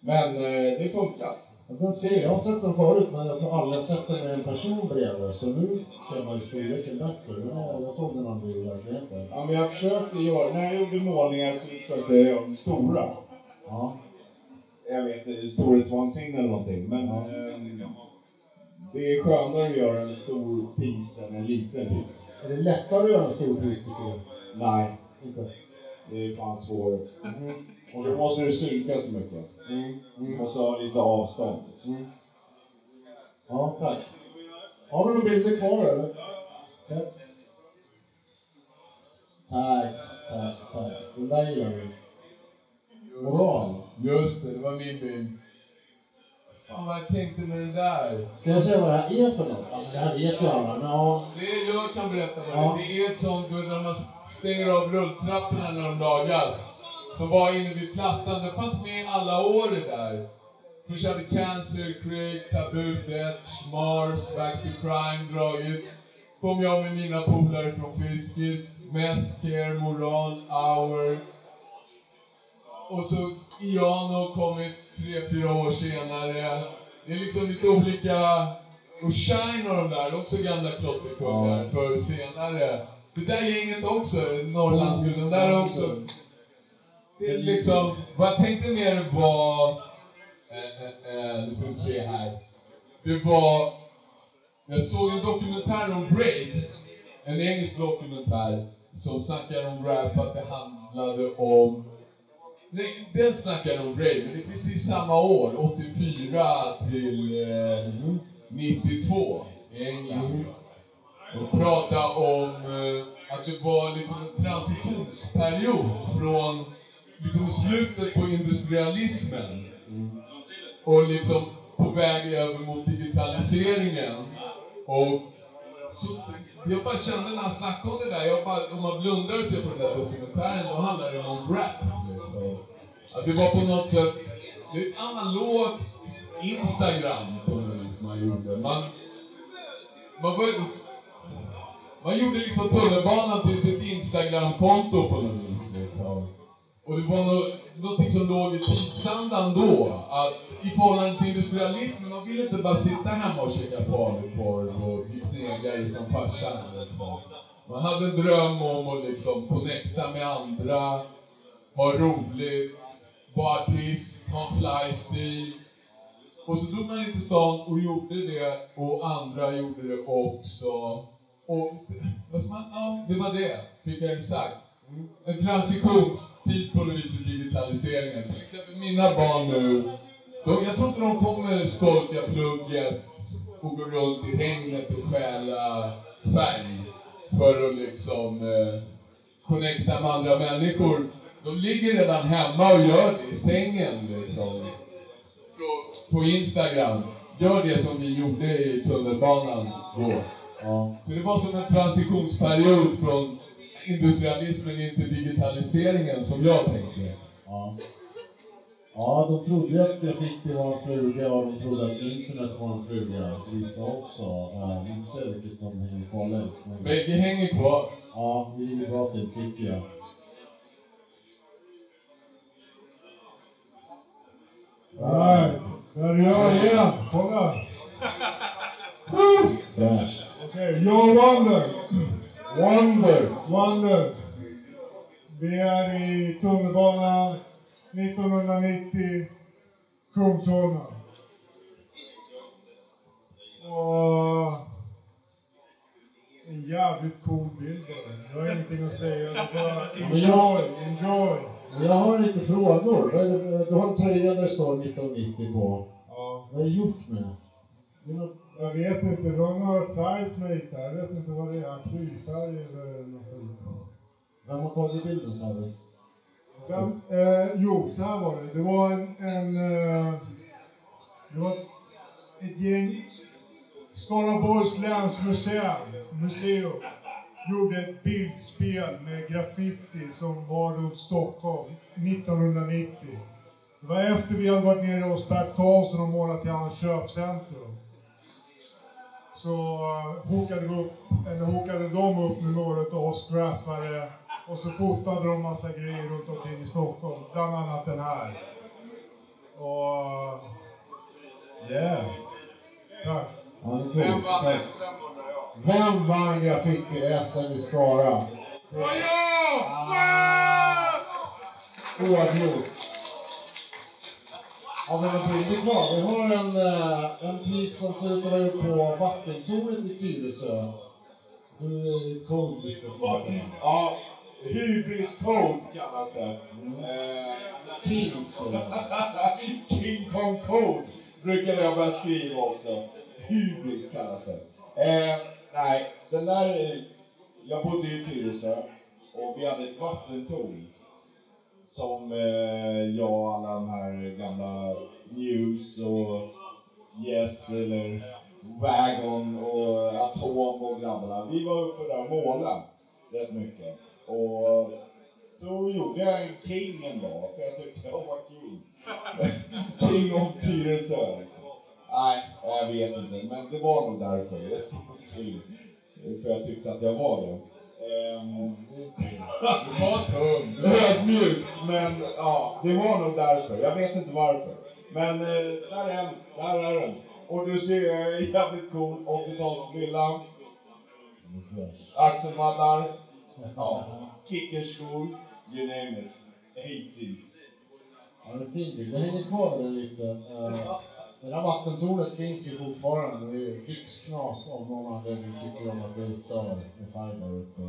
Men 0.00 0.28
eh, 0.36 0.78
det 0.78 0.92
funkar. 0.92 1.36
Ja, 1.68 1.74
Den 1.78 1.92
ser, 1.92 2.22
jag 2.22 2.30
har 2.30 2.38
sett 2.38 2.62
den 2.62 2.74
förut 2.74 3.08
men 3.12 3.26
jag 3.26 3.38
tror 3.38 3.54
aldrig 3.58 3.74
jag 3.74 3.82
sett 3.82 4.06
den 4.06 4.24
med 4.24 4.34
en 4.34 4.42
person 4.42 4.88
bredvid. 4.88 5.34
Så 5.34 5.46
nu 5.46 5.84
ser 6.12 6.24
man 6.24 6.34
ju 6.34 6.40
storleken 6.40 6.98
bättre. 6.98 7.32
Men 7.54 7.66
jag, 7.66 7.82
jag 7.82 7.92
såg 7.92 8.16
den 8.16 8.26
aldrig 8.26 8.56
i 8.56 8.60
verkligheten. 8.68 9.26
Ja, 9.30 9.44
men 9.44 9.54
jag 9.54 9.70
försökte 9.72 10.18
göra, 10.18 10.52
när 10.52 10.64
jag 10.64 10.74
gjorde 10.74 11.04
målningar 11.04 11.52
så 11.52 11.66
försökte 11.66 12.14
jag 12.14 12.26
göra 12.26 12.40
dem 12.40 12.54
stora. 12.54 13.10
Ja. 13.68 13.92
Jag 14.90 15.04
vet 15.04 15.26
inte, 15.26 15.48
storhetsvansinne 15.48 16.38
eller 16.38 16.48
någonting. 16.48 16.88
Men 16.88 17.06
Ja. 17.06 18.09
Det 18.92 19.16
är 19.16 19.22
skönare 19.22 19.70
att 19.70 19.76
göra 19.76 20.00
en 20.00 20.16
stor 20.16 20.66
pis 20.76 21.22
än 21.22 21.36
en 21.36 21.46
liten 21.46 21.88
pis. 21.88 22.22
Är 22.44 22.48
det 22.48 22.56
lättare 22.56 23.02
att 23.02 23.10
göra 23.10 23.24
en 23.24 23.30
stor 23.30 23.54
tycker 23.54 24.12
du? 24.12 24.20
Nej, 24.54 24.96
Inte? 25.24 25.50
det 26.10 26.16
är 26.16 26.36
fan 26.36 26.58
svårare. 26.58 27.00
Och 27.96 28.04
då 28.04 28.16
måste 28.16 28.44
du 28.44 28.52
synka 28.52 29.00
så 29.00 29.12
mycket. 29.18 29.50
Du 30.16 30.36
måste 30.36 30.58
ha 30.58 30.78
lite 30.78 30.98
avstånd. 30.98 31.62
Ja, 33.48 33.76
tack. 33.80 33.98
Har 34.90 35.08
vi 35.08 35.14
några 35.14 35.30
bilder 35.30 35.58
kvar 35.58 35.84
eller? 35.84 36.14
Fett. 36.88 37.14
Tax, 39.48 40.28
tax, 40.28 40.72
tax. 40.72 41.14
Den 41.16 41.28
där 41.28 41.50
gillar 41.50 41.70
vi. 41.70 41.88
Moral. 43.22 43.74
Just 44.02 44.44
det, 44.44 44.52
det 44.52 44.58
var 44.58 44.72
min 44.72 45.00
bild. 45.00 45.28
Fan 46.70 46.86
vad 46.86 47.08
tänkte 47.08 47.40
med 47.40 47.58
det 47.58 47.72
där. 47.72 48.28
Ska 48.36 48.50
jag 48.50 48.62
säga 48.62 48.80
vad 48.80 48.90
det 48.90 48.96
här 48.96 49.10
är 49.10 49.36
för 49.36 49.44
något? 49.44 49.66
Ja, 49.70 49.76
men 49.82 49.92
det 49.92 49.98
här 49.98 50.14
vet 50.16 50.42
ju 50.42 50.46
alla, 50.48 50.74
men 50.78 50.90
ja. 50.90 51.24
Det 51.38 51.46
är, 51.46 51.74
jag 51.74 51.94
kan 51.94 52.10
berätta 52.12 52.40
vad 52.40 52.64
Ja. 52.64 52.78
det 52.78 52.96
är. 53.06 53.10
Ett 53.10 53.18
sånt 53.18 53.50
när 53.50 53.82
man 53.82 53.94
stänger 54.28 54.68
av 54.70 54.92
rulltrapporna 54.92 55.70
när 55.70 55.82
de 55.88 55.98
lagas. 55.98 56.66
Som 57.16 57.28
var 57.30 57.56
inne 57.56 57.74
vid 57.74 57.92
plattan. 57.94 58.42
Det 58.46 58.52
fanns 58.52 58.84
med 58.84 59.06
alla 59.08 59.46
år 59.46 59.70
det 59.70 59.80
där. 59.80 60.28
Först 60.88 61.06
hade 61.06 61.24
Cancer, 61.24 62.02
Craig, 62.02 62.50
Taboo, 62.50 62.94
Death, 63.08 63.72
Mars, 63.72 64.36
Back 64.36 64.54
to 64.62 64.68
Crime 64.80 65.32
dragit. 65.32 65.84
Kom 66.40 66.62
jag 66.62 66.82
med 66.84 66.96
mina 66.96 67.22
polare 67.22 67.72
från 67.72 68.02
Fiskis, 68.02 68.76
Meth, 68.92 69.42
Care, 69.42 69.74
Moral, 69.74 70.42
Hour. 70.48 71.18
Och 72.90 73.04
så 73.04 73.16
Iano 73.60 74.34
kommit 74.34 74.72
tre, 74.96 75.28
fyra 75.30 75.54
år 75.54 75.70
senare. 75.70 76.64
Det 77.06 77.12
är 77.12 77.18
liksom 77.18 77.46
lite 77.46 77.68
olika... 77.68 78.46
Och 79.02 79.14
Shine 79.14 79.70
och 79.70 79.76
de 79.76 79.90
där, 79.90 80.20
också 80.20 80.36
gamla 80.36 80.70
klotterkungar 80.70 81.68
för 81.68 81.96
senare. 81.96 82.86
Det 83.14 83.20
där 83.20 83.42
gänget 83.42 83.84
också, 83.84 84.16
Norrlandsguld, 84.44 85.18
de 85.18 85.30
där 85.30 85.60
också. 85.60 85.96
Det 87.18 87.30
är 87.30 87.38
liksom, 87.38 87.96
vad 88.16 88.28
jag 88.28 88.36
tänkte 88.36 88.68
mer 88.68 89.04
var, 89.12 89.70
eh, 90.50 90.82
eh, 90.82 91.36
eh, 91.36 91.46
nu 91.46 91.54
ska 91.54 91.66
vi 91.66 91.74
se 91.74 92.00
här. 92.00 92.38
Det 93.02 93.24
var, 93.24 93.72
jag 94.66 94.80
såg 94.80 95.10
en 95.10 95.24
dokumentär 95.26 95.92
om 95.92 96.08
Brave, 96.08 96.64
en 97.24 97.40
engelsk 97.40 97.78
dokumentär 97.78 98.66
som 98.94 99.20
snackar 99.20 99.66
om 99.66 99.86
rap, 99.86 100.18
att 100.18 100.34
det 100.34 100.44
handlade 100.50 101.34
om 101.34 101.89
Nej, 102.72 103.08
den 103.12 103.34
snackar 103.34 103.80
om 103.80 103.94
Brave, 103.94 104.22
men 104.24 104.32
det 104.32 104.44
är 104.44 104.48
precis 104.48 104.86
samma 104.88 105.20
år, 105.20 105.54
84 105.74 106.78
till 106.90 107.42
eh, 107.42 108.14
92 108.48 109.46
i 109.72 109.84
England. 109.84 110.44
Och 111.40 111.50
prata 111.50 112.08
om 112.08 112.48
eh, 112.48 113.34
att 113.34 113.44
det 113.44 113.64
var 113.64 113.96
liksom 113.96 114.16
en 114.22 114.44
transitionsperiod 114.44 115.90
från 116.18 116.64
liksom 117.18 117.48
slutet 117.48 118.14
på 118.14 118.20
industrialismen 118.20 119.64
och 120.84 121.08
liksom 121.08 121.42
på 121.76 121.90
väg 121.90 122.32
över 122.32 122.58
mot 122.58 122.86
digitaliseringen. 122.86 124.14
Och 124.86 125.22
så, 125.92 126.06
jag 126.66 126.84
bara 126.84 126.96
kände 126.96 127.30
när 127.30 127.36
han 127.36 127.50
snackade 127.50 127.94
om 127.94 128.00
det 128.00 128.10
där, 128.10 128.26
jag 128.26 128.44
bara, 128.44 128.76
om 128.76 128.82
man 128.82 129.00
blundar 129.00 129.38
och 129.38 129.44
ser 129.44 129.62
på 129.62 129.68
den 129.68 129.78
där 129.78 129.96
dokumentären, 129.96 130.66
då 130.66 130.74
handlar 130.74 131.12
det 131.12 131.18
om 131.18 131.54
rap. 131.54 131.99
Alltså, 132.34 133.18
Att 133.18 133.24
det 133.24 133.32
var 133.32 133.60
på 133.60 133.66
något 133.66 133.88
sätt, 133.88 134.14
det 134.72 134.80
är 134.80 134.90
ett 134.90 134.98
analogt 134.98 135.80
Instagram 136.42 137.26
på 137.46 137.54
något 137.54 137.86
vis 137.86 138.00
man 138.00 138.26
gjorde. 138.28 138.56
Man, 138.56 138.82
man, 140.22 140.32
var, 140.36 140.46
man 142.04 142.18
gjorde 142.18 142.38
liksom 142.38 142.68
tunnelbanan 142.68 143.48
till 143.48 143.58
sitt 143.58 143.82
Instagram-konto 143.82 145.08
på 145.08 145.20
något 145.20 145.50
vis. 145.50 145.60
Liksom. 145.74 146.28
Och 146.86 146.96
det 146.96 147.02
var 147.02 147.24
något, 147.24 147.76
någonting 147.76 148.10
som 148.10 148.28
låg 148.28 148.54
i 148.54 148.58
tidsandan 148.58 149.54
då, 149.54 149.92
att 150.10 150.66
i 150.66 150.70
förhållande 150.70 151.18
till 151.18 151.28
industrialismen, 151.28 152.10
man 152.10 152.24
ville 152.24 152.42
inte 152.42 152.56
bara 152.56 152.76
sitta 152.76 153.08
hemma 153.08 153.42
och 153.42 153.52
käka 153.52 153.84
falukorv 153.84 154.84
och 154.84 155.06
bli 155.06 155.20
knegare 155.30 155.88
som 155.88 156.06
farsan. 156.06 156.58
Liksom. 156.80 157.20
Man 157.68 157.82
hade 157.82 158.06
en 158.06 158.16
dröm 158.16 158.62
om 158.62 158.88
att 158.88 159.04
liksom 159.04 159.48
connecta 159.48 160.10
med 160.10 160.26
andra, 160.26 161.00
ha 161.74 161.92
roligt, 161.92 162.76
vara 163.34 163.60
artist, 163.60 164.28
ha 164.28 164.48
en 164.50 164.58
fly-stil. 164.58 165.52
Och 166.46 166.58
så 166.58 166.66
drog 166.66 166.86
man 166.86 166.98
in 166.98 167.12
till 167.12 167.20
stan 167.20 167.60
och 167.60 167.80
gjorde 167.80 168.14
det, 168.14 168.68
och 168.74 169.10
andra 169.10 169.56
gjorde 169.56 169.88
det 169.88 170.02
också. 170.06 170.68
Och 171.46 171.86
vad 172.30 172.48
man, 172.48 172.64
ja, 172.72 173.04
det 173.08 173.14
var 173.14 173.32
det, 173.34 173.60
fick 173.84 174.02
jag 174.02 174.12
exakt. 174.12 174.56
En 175.24 175.38
transitionstid 175.38 176.72
på 176.72 176.84
lite 176.84 177.24
digitaliseringen. 177.26 178.32
Till 178.32 178.42
exempel 178.42 178.76
mina 178.76 179.14
barn 179.14 179.48
nu, 179.48 179.82
de, 180.44 180.64
jag 180.64 180.76
tror 180.76 180.88
inte 180.88 181.00
de 181.00 181.24
kommer 181.24 181.64
skolka 181.66 182.32
plugget 182.32 183.04
och 183.60 183.76
gå 183.76 183.84
runt 183.84 184.28
i 184.28 184.36
regnet 184.36 184.90
och 184.90 185.12
stjäla 185.12 185.92
färg 186.34 186.80
för 187.38 187.68
att 187.68 187.74
liksom 187.76 188.42
eh, 188.42 188.82
connecta 189.46 190.00
med 190.00 190.10
andra 190.10 190.38
människor. 190.38 191.06
De 191.44 191.56
ligger 191.56 191.92
redan 191.92 192.26
hemma 192.26 192.72
och 192.72 192.80
gör 192.80 193.12
det 193.12 193.32
i 193.32 193.34
sängen 193.34 194.22
liksom. 194.26 194.66
På- 196.10 196.24
Instagram. 196.24 197.02
Gör 197.38 197.62
det 197.62 197.78
som 197.78 198.00
vi 198.00 198.18
gjorde 198.18 198.58
i 198.58 198.84
tunnelbanan 198.88 199.68
då. 199.96 200.12
Ja. 200.62 200.96
Så 201.06 201.12
det 201.12 201.22
var 201.22 201.38
som 201.38 201.58
en 201.58 201.66
transitionsperiod 201.72 202.98
från 202.98 203.38
industrialismen 203.88 204.80
in 204.80 204.94
till 204.94 205.14
digitaliseringen 205.14 206.24
som 206.24 206.44
jag 206.44 206.64
tänkte. 206.64 207.12
Ja. 207.46 207.76
Ja, 208.94 209.26
de 209.30 209.44
trodde 209.50 209.82
att 209.82 210.00
graffiti 210.00 210.52
var 210.52 210.72
en 210.72 210.84
fluga 210.84 211.32
och 211.32 211.44
de 211.46 211.60
trodde 211.60 211.84
att 211.84 212.00
internet 212.00 212.50
var 212.60 212.72
en 212.72 212.86
fluga. 212.86 213.32
Vissa 213.52 213.84
också. 213.84 214.22
Ja, 214.22 214.84
vi 214.86 215.04
får 215.04 215.18
se 215.20 215.28
vilket 215.32 215.58
som 215.58 215.78
hänger 215.80 216.06
kvar 216.10 216.28
längst. 216.28 216.84
Bägge 216.84 217.12
hänger 217.12 217.48
kvar. 217.48 217.90
ja, 218.14 218.52
vi 218.58 218.84
är 218.84 218.90
bra 218.90 219.10
till 219.10 219.28
tycker 219.34 219.72
jag. 219.72 219.82
Där 224.98 226.14
är 226.14 226.16
jag 226.16 226.56
igen. 226.56 226.92
Kolla. 227.10 227.54
Fräsch. 229.74 230.26
Okej, 230.44 230.84
Joe 230.84 231.14
Wonder. 231.14 231.72
Wonder! 232.56 233.28
Wonder. 233.48 234.14
Vi 235.40 235.60
är 235.60 235.94
i 236.02 236.38
tunnelbanan 236.40 237.38
1990, 237.92 239.26
Kungsholmen. 240.14 240.80
Och 243.70 244.52
en 246.48 246.62
jävligt 246.68 247.24
cool 247.24 247.48
bild 247.60 247.86
bara. 247.86 248.16
Jag 248.32 248.40
har 248.40 248.52
ingenting 248.52 248.84
att 248.86 248.92
säga. 248.92 249.32
Bara 249.54 249.90
enjoy, 250.06 250.62
enjoy. 250.86 251.38
Jag 251.78 251.94
har 251.94 252.18
lite 252.18 252.40
frågor. 252.40 253.14
Är 253.14 253.66
Du 253.66 253.74
har 253.74 253.88
en 253.88 253.96
tröja 253.96 254.34
där 254.34 254.42
det 254.42 254.48
står 254.48 254.82
1990 254.84 255.52
på. 255.52 255.86
Ja. 256.08 256.48
Vad 256.52 256.60
är 256.60 256.64
det 256.64 256.70
gjort 256.70 257.08
med? 257.08 257.24
Är 258.06 258.28
Jag 258.60 258.74
vet 258.74 259.02
inte, 259.02 259.22
det 259.22 259.36
var 259.36 259.58
några 259.58 259.94
färgsmake 259.94 260.66
där. 260.70 260.82
Jag 260.82 260.94
vet 260.94 261.10
inte 261.10 261.30
vad 261.30 261.48
det 261.48 261.58
är. 261.58 261.74
Akrylfärg 261.74 262.66
eller 262.72 263.06
något 263.06 263.24
skit. 263.24 263.58
Vem 264.46 264.60
har 264.60 264.70
tagit 264.70 265.04
bilden 265.04 265.34
sa 265.34 265.52
du? 265.52 265.72
Vem, 266.68 267.00
eh, 267.18 267.48
jo, 267.56 267.88
så 267.90 268.02
här 268.02 268.20
var 268.20 268.36
det. 268.36 268.58
Det 268.58 268.62
var 268.62 268.90
en... 268.90 269.16
en 269.18 269.56
eh, 269.56 270.14
det 271.32 271.40
var 271.40 271.52
ett 272.40 272.58
gäng 272.58 273.04
Skaraborgs 273.92 274.78
läns 274.78 275.26
museum, 275.26 275.76
museum 276.22 276.72
gjorde 277.48 277.76
ett 277.76 278.02
bildspel 278.02 279.00
med 279.00 279.28
graffiti 279.28 280.10
som 280.10 280.48
var 280.48 280.72
runt 280.72 280.96
Stockholm 280.96 281.74
1990. 281.94 283.18
Det 283.80 283.86
var 283.86 284.00
efter 284.00 284.34
vi 284.34 284.48
hade 284.48 284.60
varit 284.60 284.84
nere 284.84 285.04
hos 285.04 285.28
Bert 285.28 285.56
Karlsson 285.56 286.00
och 286.00 286.08
målat 286.08 286.42
till 286.42 286.50
hans 286.50 286.80
köpcentrum. 286.80 287.76
Så 289.34 289.56
hookade, 290.24 290.60
vi 290.60 290.74
upp, 290.74 290.92
eller 291.28 291.44
hookade 291.44 291.88
de 291.88 292.18
upp 292.18 292.42
med 292.42 292.52
några 292.52 292.80
av 292.80 293.04
oss 293.04 293.30
graffare 293.32 294.12
och 294.48 294.58
så 294.58 294.70
fotade 294.70 295.28
de 295.28 295.42
massa 295.42 295.72
grejer 295.72 296.02
runt 296.02 296.28
omkring 296.28 296.60
i 296.60 296.64
Stockholm. 296.64 297.22
Bland 297.32 297.54
annat 297.54 297.84
den 297.84 298.00
här. 298.00 298.42
Och... 299.58 300.40
Yeah. 301.70 302.04
Tack. 303.04 303.28
Vem 303.94 304.22
vann. 304.22 304.62
SM? 304.62 304.84
Vem 305.56 306.08
vann 306.08 306.44
graffiti-SM 306.44 307.52
i 307.52 307.58
Skara? 307.58 308.26
Oavgjort. 312.00 312.64
Har 314.88 315.02
vi 315.02 315.08
någon 315.08 315.48
bild 315.48 315.62
kvar? 315.62 315.96
Vi 315.96 316.02
har 316.02 316.24
en, 316.24 316.56
en 317.28 317.44
pris 317.44 317.78
som 317.78 317.94
ser 317.94 318.18
ut 318.18 318.24
att 318.24 318.32
vara 318.32 318.42
gjord 318.42 318.62
på 318.62 318.96
vattentornet 319.04 319.90
i 319.90 319.98
Tyresö. 319.98 320.72
Hur 321.58 322.68
det 322.68 322.74
ska 322.74 322.88
vara. 322.88 323.22
Ja, 323.60 323.98
Hybris 324.42 325.18
Code 325.18 325.60
kallas 325.74 326.12
det. 326.12 326.22
Eh, 326.22 327.34
King 327.84 328.26
det. 328.50 328.68
King 329.68 330.10
Kong 330.12 330.40
Code 330.46 330.86
brukade 331.22 331.62
jag 331.62 331.76
börja 331.76 331.90
skriva 331.90 332.40
också. 332.42 332.88
Hybris 333.16 333.90
kallas 333.90 334.24
det. 334.24 334.40
Eh, 334.84 335.16
nej, 335.54 335.86
den 336.10 336.26
där... 336.26 336.84
Jag 337.44 337.64
bodde 337.64 337.88
i 337.88 338.04
Tyresö 338.04 338.56
och 339.14 339.34
vi 339.38 339.46
hade 339.46 339.64
ett 339.64 339.80
vattentorn 339.80 340.66
som 341.66 342.12
eh, 342.12 342.96
jag 342.96 343.12
och 343.12 343.32
alla 343.34 343.54
de 343.54 343.68
här 343.68 344.16
gamla 344.18 344.76
News 345.08 345.82
och 345.82 346.28
Yes 347.06 347.50
eller 347.50 348.02
Wagon 348.60 349.38
och 349.38 349.96
Atom 349.96 350.62
och 350.62 350.80
grabbarna. 350.80 351.26
Vi 351.30 351.44
var 351.44 351.62
uppe 351.62 351.82
där 351.82 352.04
och 352.04 352.10
målade 352.10 352.62
rätt 353.12 353.32
mycket. 353.32 353.78
Och 354.06 354.72
så 355.40 355.70
gjorde 355.70 356.00
jag 356.00 356.22
en 356.22 356.34
King 356.46 356.84
en 356.84 357.00
dag, 357.00 357.30
för 357.34 357.42
jag 357.42 357.56
tyckte 357.56 357.88
jag 357.88 358.06
var 358.06 358.18
King. 358.28 358.62
king 359.90 360.14
of 360.14 360.42
Tyresö 360.42 361.20
liksom. 361.20 361.39
Nej, 361.92 362.22
jag 362.44 362.66
vet 362.66 362.96
inte, 362.98 363.34
men 363.34 363.50
det 363.50 363.58
var 363.58 363.90
nog 363.90 364.00
därför. 364.00 364.50
Jag 364.50 364.60
skrev 364.60 364.80
till. 365.14 365.40
För 366.22 366.30
jag 366.30 366.46
tyckte 366.46 366.72
att 366.72 366.82
jag 366.82 366.94
var 366.94 367.26
det. 367.26 367.32
Ehm, 367.86 368.56
Du 368.76 369.80
var 369.80 370.04
tung. 370.10 370.64
Ödmjukt, 370.64 371.46
men 371.66 372.00
ja, 372.16 372.60
det 372.62 372.76
var 372.76 372.98
nog 372.98 373.16
därför. 373.16 373.58
Jag 373.58 373.74
vet 373.74 373.96
inte 373.96 374.10
varför. 374.12 374.54
Men 374.92 375.14
eh, 375.20 375.26
där 375.70 375.88
är 375.88 376.02
den, 376.04 376.14
där 376.36 376.58
är 376.58 376.80
den. 376.80 376.94
Och 377.28 377.46
du 377.46 377.58
ser 377.58 378.14
eh, 378.20 378.30
jävligt 378.30 378.72
cool 378.72 378.96
80-talsfrilla. 379.06 380.20
Axelmaddar. 381.96 382.92
Ja, 383.56 383.84
kickerskor. 384.28 385.08
You 385.52 385.66
name 385.66 386.00
it. 386.00 386.10
80s. 386.96 387.36
Ja, 388.26 388.36
det 388.36 388.44
är 388.44 388.50
fin 388.50 388.76
bild. 388.76 388.92
Det 388.92 388.98
hänger 388.98 389.22
kvar 389.22 389.58
där 389.58 389.70
lite. 389.70 390.08
Eh, 390.10 390.80
Det 391.22 391.34
här 391.34 391.42
vattentornet 391.42 392.16
finns 392.16 392.46
ju 392.48 392.58
fortfarande. 392.58 393.26
Det 393.32 393.44
är 393.50 393.66
riksknas 393.66 394.52
av 394.54 394.70
någon 394.70 394.92
anledning 394.94 395.32
tycker 395.42 395.66
de 395.70 395.82
att 395.82 395.96
det 395.96 396.02
är 396.02 396.14
stör 396.14 396.56
med 396.78 397.20
där 397.20 397.34
uppe. 397.42 397.62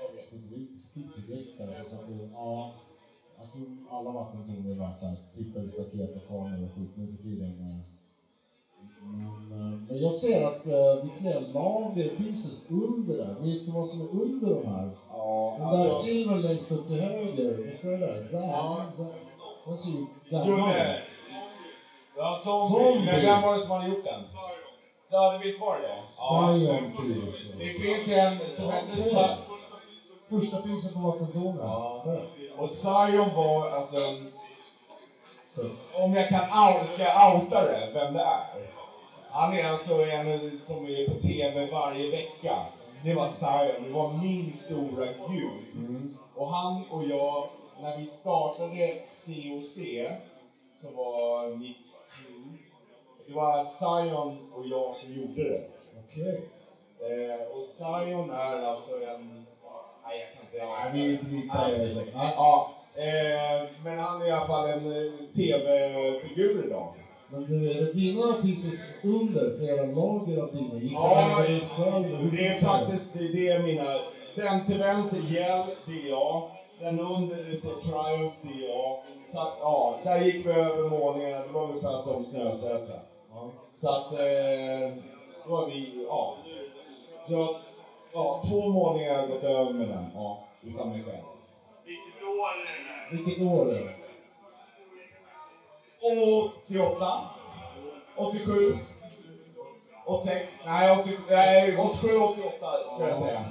Jag 0.00 0.08
vet 0.16 0.32
inte, 0.32 0.56
skyddseffekter. 0.94 1.84
Så 1.84 1.96
att 1.96 2.08
det, 2.08 2.30
ja, 2.32 2.72
jag 3.38 3.52
tror 3.52 3.66
alla 3.90 4.10
vattentorn 4.12 4.72
är 4.72 4.78
bara 4.78 4.94
såhär 4.94 5.16
trippelstaket 5.34 6.16
och 6.16 6.28
kameror 6.28 6.64
och 6.64 6.74
skit 6.74 6.96
nu 6.96 7.06
för 7.06 7.22
tiden. 7.22 7.50
eh. 7.50 7.80
Men, 9.02 9.52
eh, 9.60 9.80
men 9.88 9.98
jag 10.00 10.14
ser 10.14 10.46
att 10.46 10.66
eh, 10.66 10.72
det 10.72 11.08
är 11.10 11.18
flera 11.20 11.40
lager 11.40 12.16
pieces 12.16 12.66
under 12.70 13.16
där. 13.18 13.40
Minns 13.40 13.64
du 13.64 13.70
vad 13.72 13.86
som 13.88 14.00
är 14.00 14.10
under 14.22 14.54
de 14.54 14.66
här? 14.66 14.90
Ja, 15.08 15.54
Den 15.58 15.68
där 15.72 15.88
alltså. 15.88 16.02
silvern 16.02 16.40
längst 16.42 16.70
upp 16.72 16.86
till 16.86 17.00
höger, 17.00 17.64
vad 17.66 17.74
står 17.74 17.90
det 17.90 17.98
där? 17.98 18.26
Zan, 18.30 18.48
Ja. 18.48 18.86
Den 19.66 19.78
ser 19.78 19.90
ju 19.90 20.06
gammal 20.30 20.70
ut. 20.70 21.17
Ja, 22.18 22.34
zombie. 22.34 22.78
Zombie. 22.78 23.12
Men 23.12 23.20
vem 23.22 23.42
var 23.42 23.52
det 23.52 23.60
som 23.60 23.70
hade 23.70 23.88
gjort 23.88 24.04
den? 24.04 24.24
Så 25.06 25.38
visst 25.42 25.60
var 25.60 25.80
det 25.80 25.88
det? 25.88 26.02
Zion 26.08 26.92
Tyresö. 26.96 27.58
Det 27.58 27.74
finns 27.74 28.08
ju 28.08 28.14
en 28.14 28.38
som 28.56 28.70
hette 28.70 29.36
Första 30.28 30.62
priset 30.62 30.94
på 30.94 31.00
vattentornet. 31.00 31.62
Ja. 31.62 32.04
Och 32.58 32.70
Zion 32.70 33.34
var 33.34 33.70
alltså 33.70 34.00
en... 34.00 34.32
Om 35.94 36.14
jag 36.14 36.28
kan 36.28 36.40
out, 36.40 36.90
ska 36.90 37.02
jag 37.02 37.34
outa 37.34 37.62
det, 37.62 37.90
vem 37.94 38.14
det 38.14 38.20
är? 38.20 38.46
Han 39.30 39.54
är 39.54 39.64
alltså 39.64 40.02
en 40.04 40.58
som 40.58 40.86
är 40.86 41.08
på 41.08 41.20
TV 41.20 41.66
varje 41.66 42.10
vecka. 42.10 42.66
Det 43.04 43.14
var 43.14 43.26
Zion, 43.26 43.84
det 43.84 43.90
var 43.90 44.12
min 44.12 44.56
stora 44.56 45.06
gud. 45.06 46.16
Och 46.34 46.48
han 46.48 46.84
och 46.90 47.04
jag, 47.04 47.48
när 47.80 47.96
vi 47.96 48.06
startade 48.06 48.92
COC, 48.92 49.78
som 50.80 50.96
var 50.96 51.56
mitt 51.56 51.86
det 53.28 53.34
var 53.34 53.62
Zion 53.62 54.38
och 54.54 54.66
jag 54.66 54.96
som 54.96 55.14
gjorde 55.14 55.42
det. 55.42 55.64
Okej. 56.04 56.40
Eh, 57.00 57.56
och 57.56 57.64
Zion 57.64 58.30
är 58.30 58.62
alltså 58.62 58.94
en... 58.94 59.46
Nej, 60.04 60.20
jag 60.20 60.28
kan 60.32 60.42
inte... 60.44 60.66
Nej, 60.66 61.18
vi 61.20 61.28
blippar 61.30 61.70
det. 61.70 62.06
Ja, 62.14 62.70
eh, 62.94 63.68
men 63.84 63.98
han 63.98 64.22
är 64.22 64.26
i 64.26 64.30
alla 64.30 64.46
fall 64.46 64.68
en 64.68 64.86
eh, 64.86 65.12
TV-figur 65.34 66.66
idag. 66.66 66.94
Men 67.30 67.46
du, 67.46 67.74
det 67.74 67.92
dina 67.92 68.32
pieces 68.42 68.80
under 69.04 69.58
flera 69.58 69.82
lager 69.82 70.42
av 70.42 70.52
dina? 70.52 70.74
Gick 70.74 70.92
Ja, 70.92 71.44
det 72.32 72.46
är 72.46 72.60
faktiskt 72.60 73.14
det, 73.14 73.28
det 73.28 73.48
är 73.48 73.62
mina... 73.62 73.98
Den 74.36 74.66
till 74.66 74.78
vänster, 74.78 75.16
Gel, 75.16 75.66
det 75.86 75.92
är 75.92 76.08
jag. 76.08 76.50
Den 76.80 77.00
under, 77.00 77.36
det 77.50 77.56
står 77.56 77.74
Triumph, 77.74 78.36
det 78.42 78.64
är 78.64 78.68
jag. 78.68 79.02
Så 79.32 79.40
att, 79.40 79.54
ja, 79.60 79.94
där 80.04 80.20
gick 80.20 80.46
vi 80.46 80.50
över 80.50 80.88
målningarna. 80.88 81.46
Det 81.46 81.52
var 81.52 81.68
ungefär 81.68 81.96
som 81.96 82.24
Snösätra. 82.24 83.00
Så 83.76 83.88
att, 83.90 84.12
eh, 84.12 84.92
då 85.46 85.50
var 85.54 85.66
vi, 85.66 86.04
ja. 86.08 86.36
Så, 87.28 87.56
ja, 88.12 88.42
två 88.48 88.68
målningar 88.68 89.14
har 89.14 89.20
jag 89.20 89.30
gått 89.30 89.44
över 89.44 89.72
med 89.72 89.88
den, 89.88 90.06
ja, 90.14 90.38
utan 90.62 90.88
mig 90.88 91.04
själv. 91.04 91.24
Vilket 93.10 93.42
år 93.42 93.70
är 93.72 93.84
det? 93.84 93.94
88, 96.66 97.20
87, 98.16 98.78
86, 100.06 100.60
nej, 100.66 101.00
80, 101.00 101.10
nej 101.28 101.76
87, 101.76 102.18
88 102.18 102.66
skulle 102.94 103.08
jag 103.08 103.18
säga. 103.18 103.44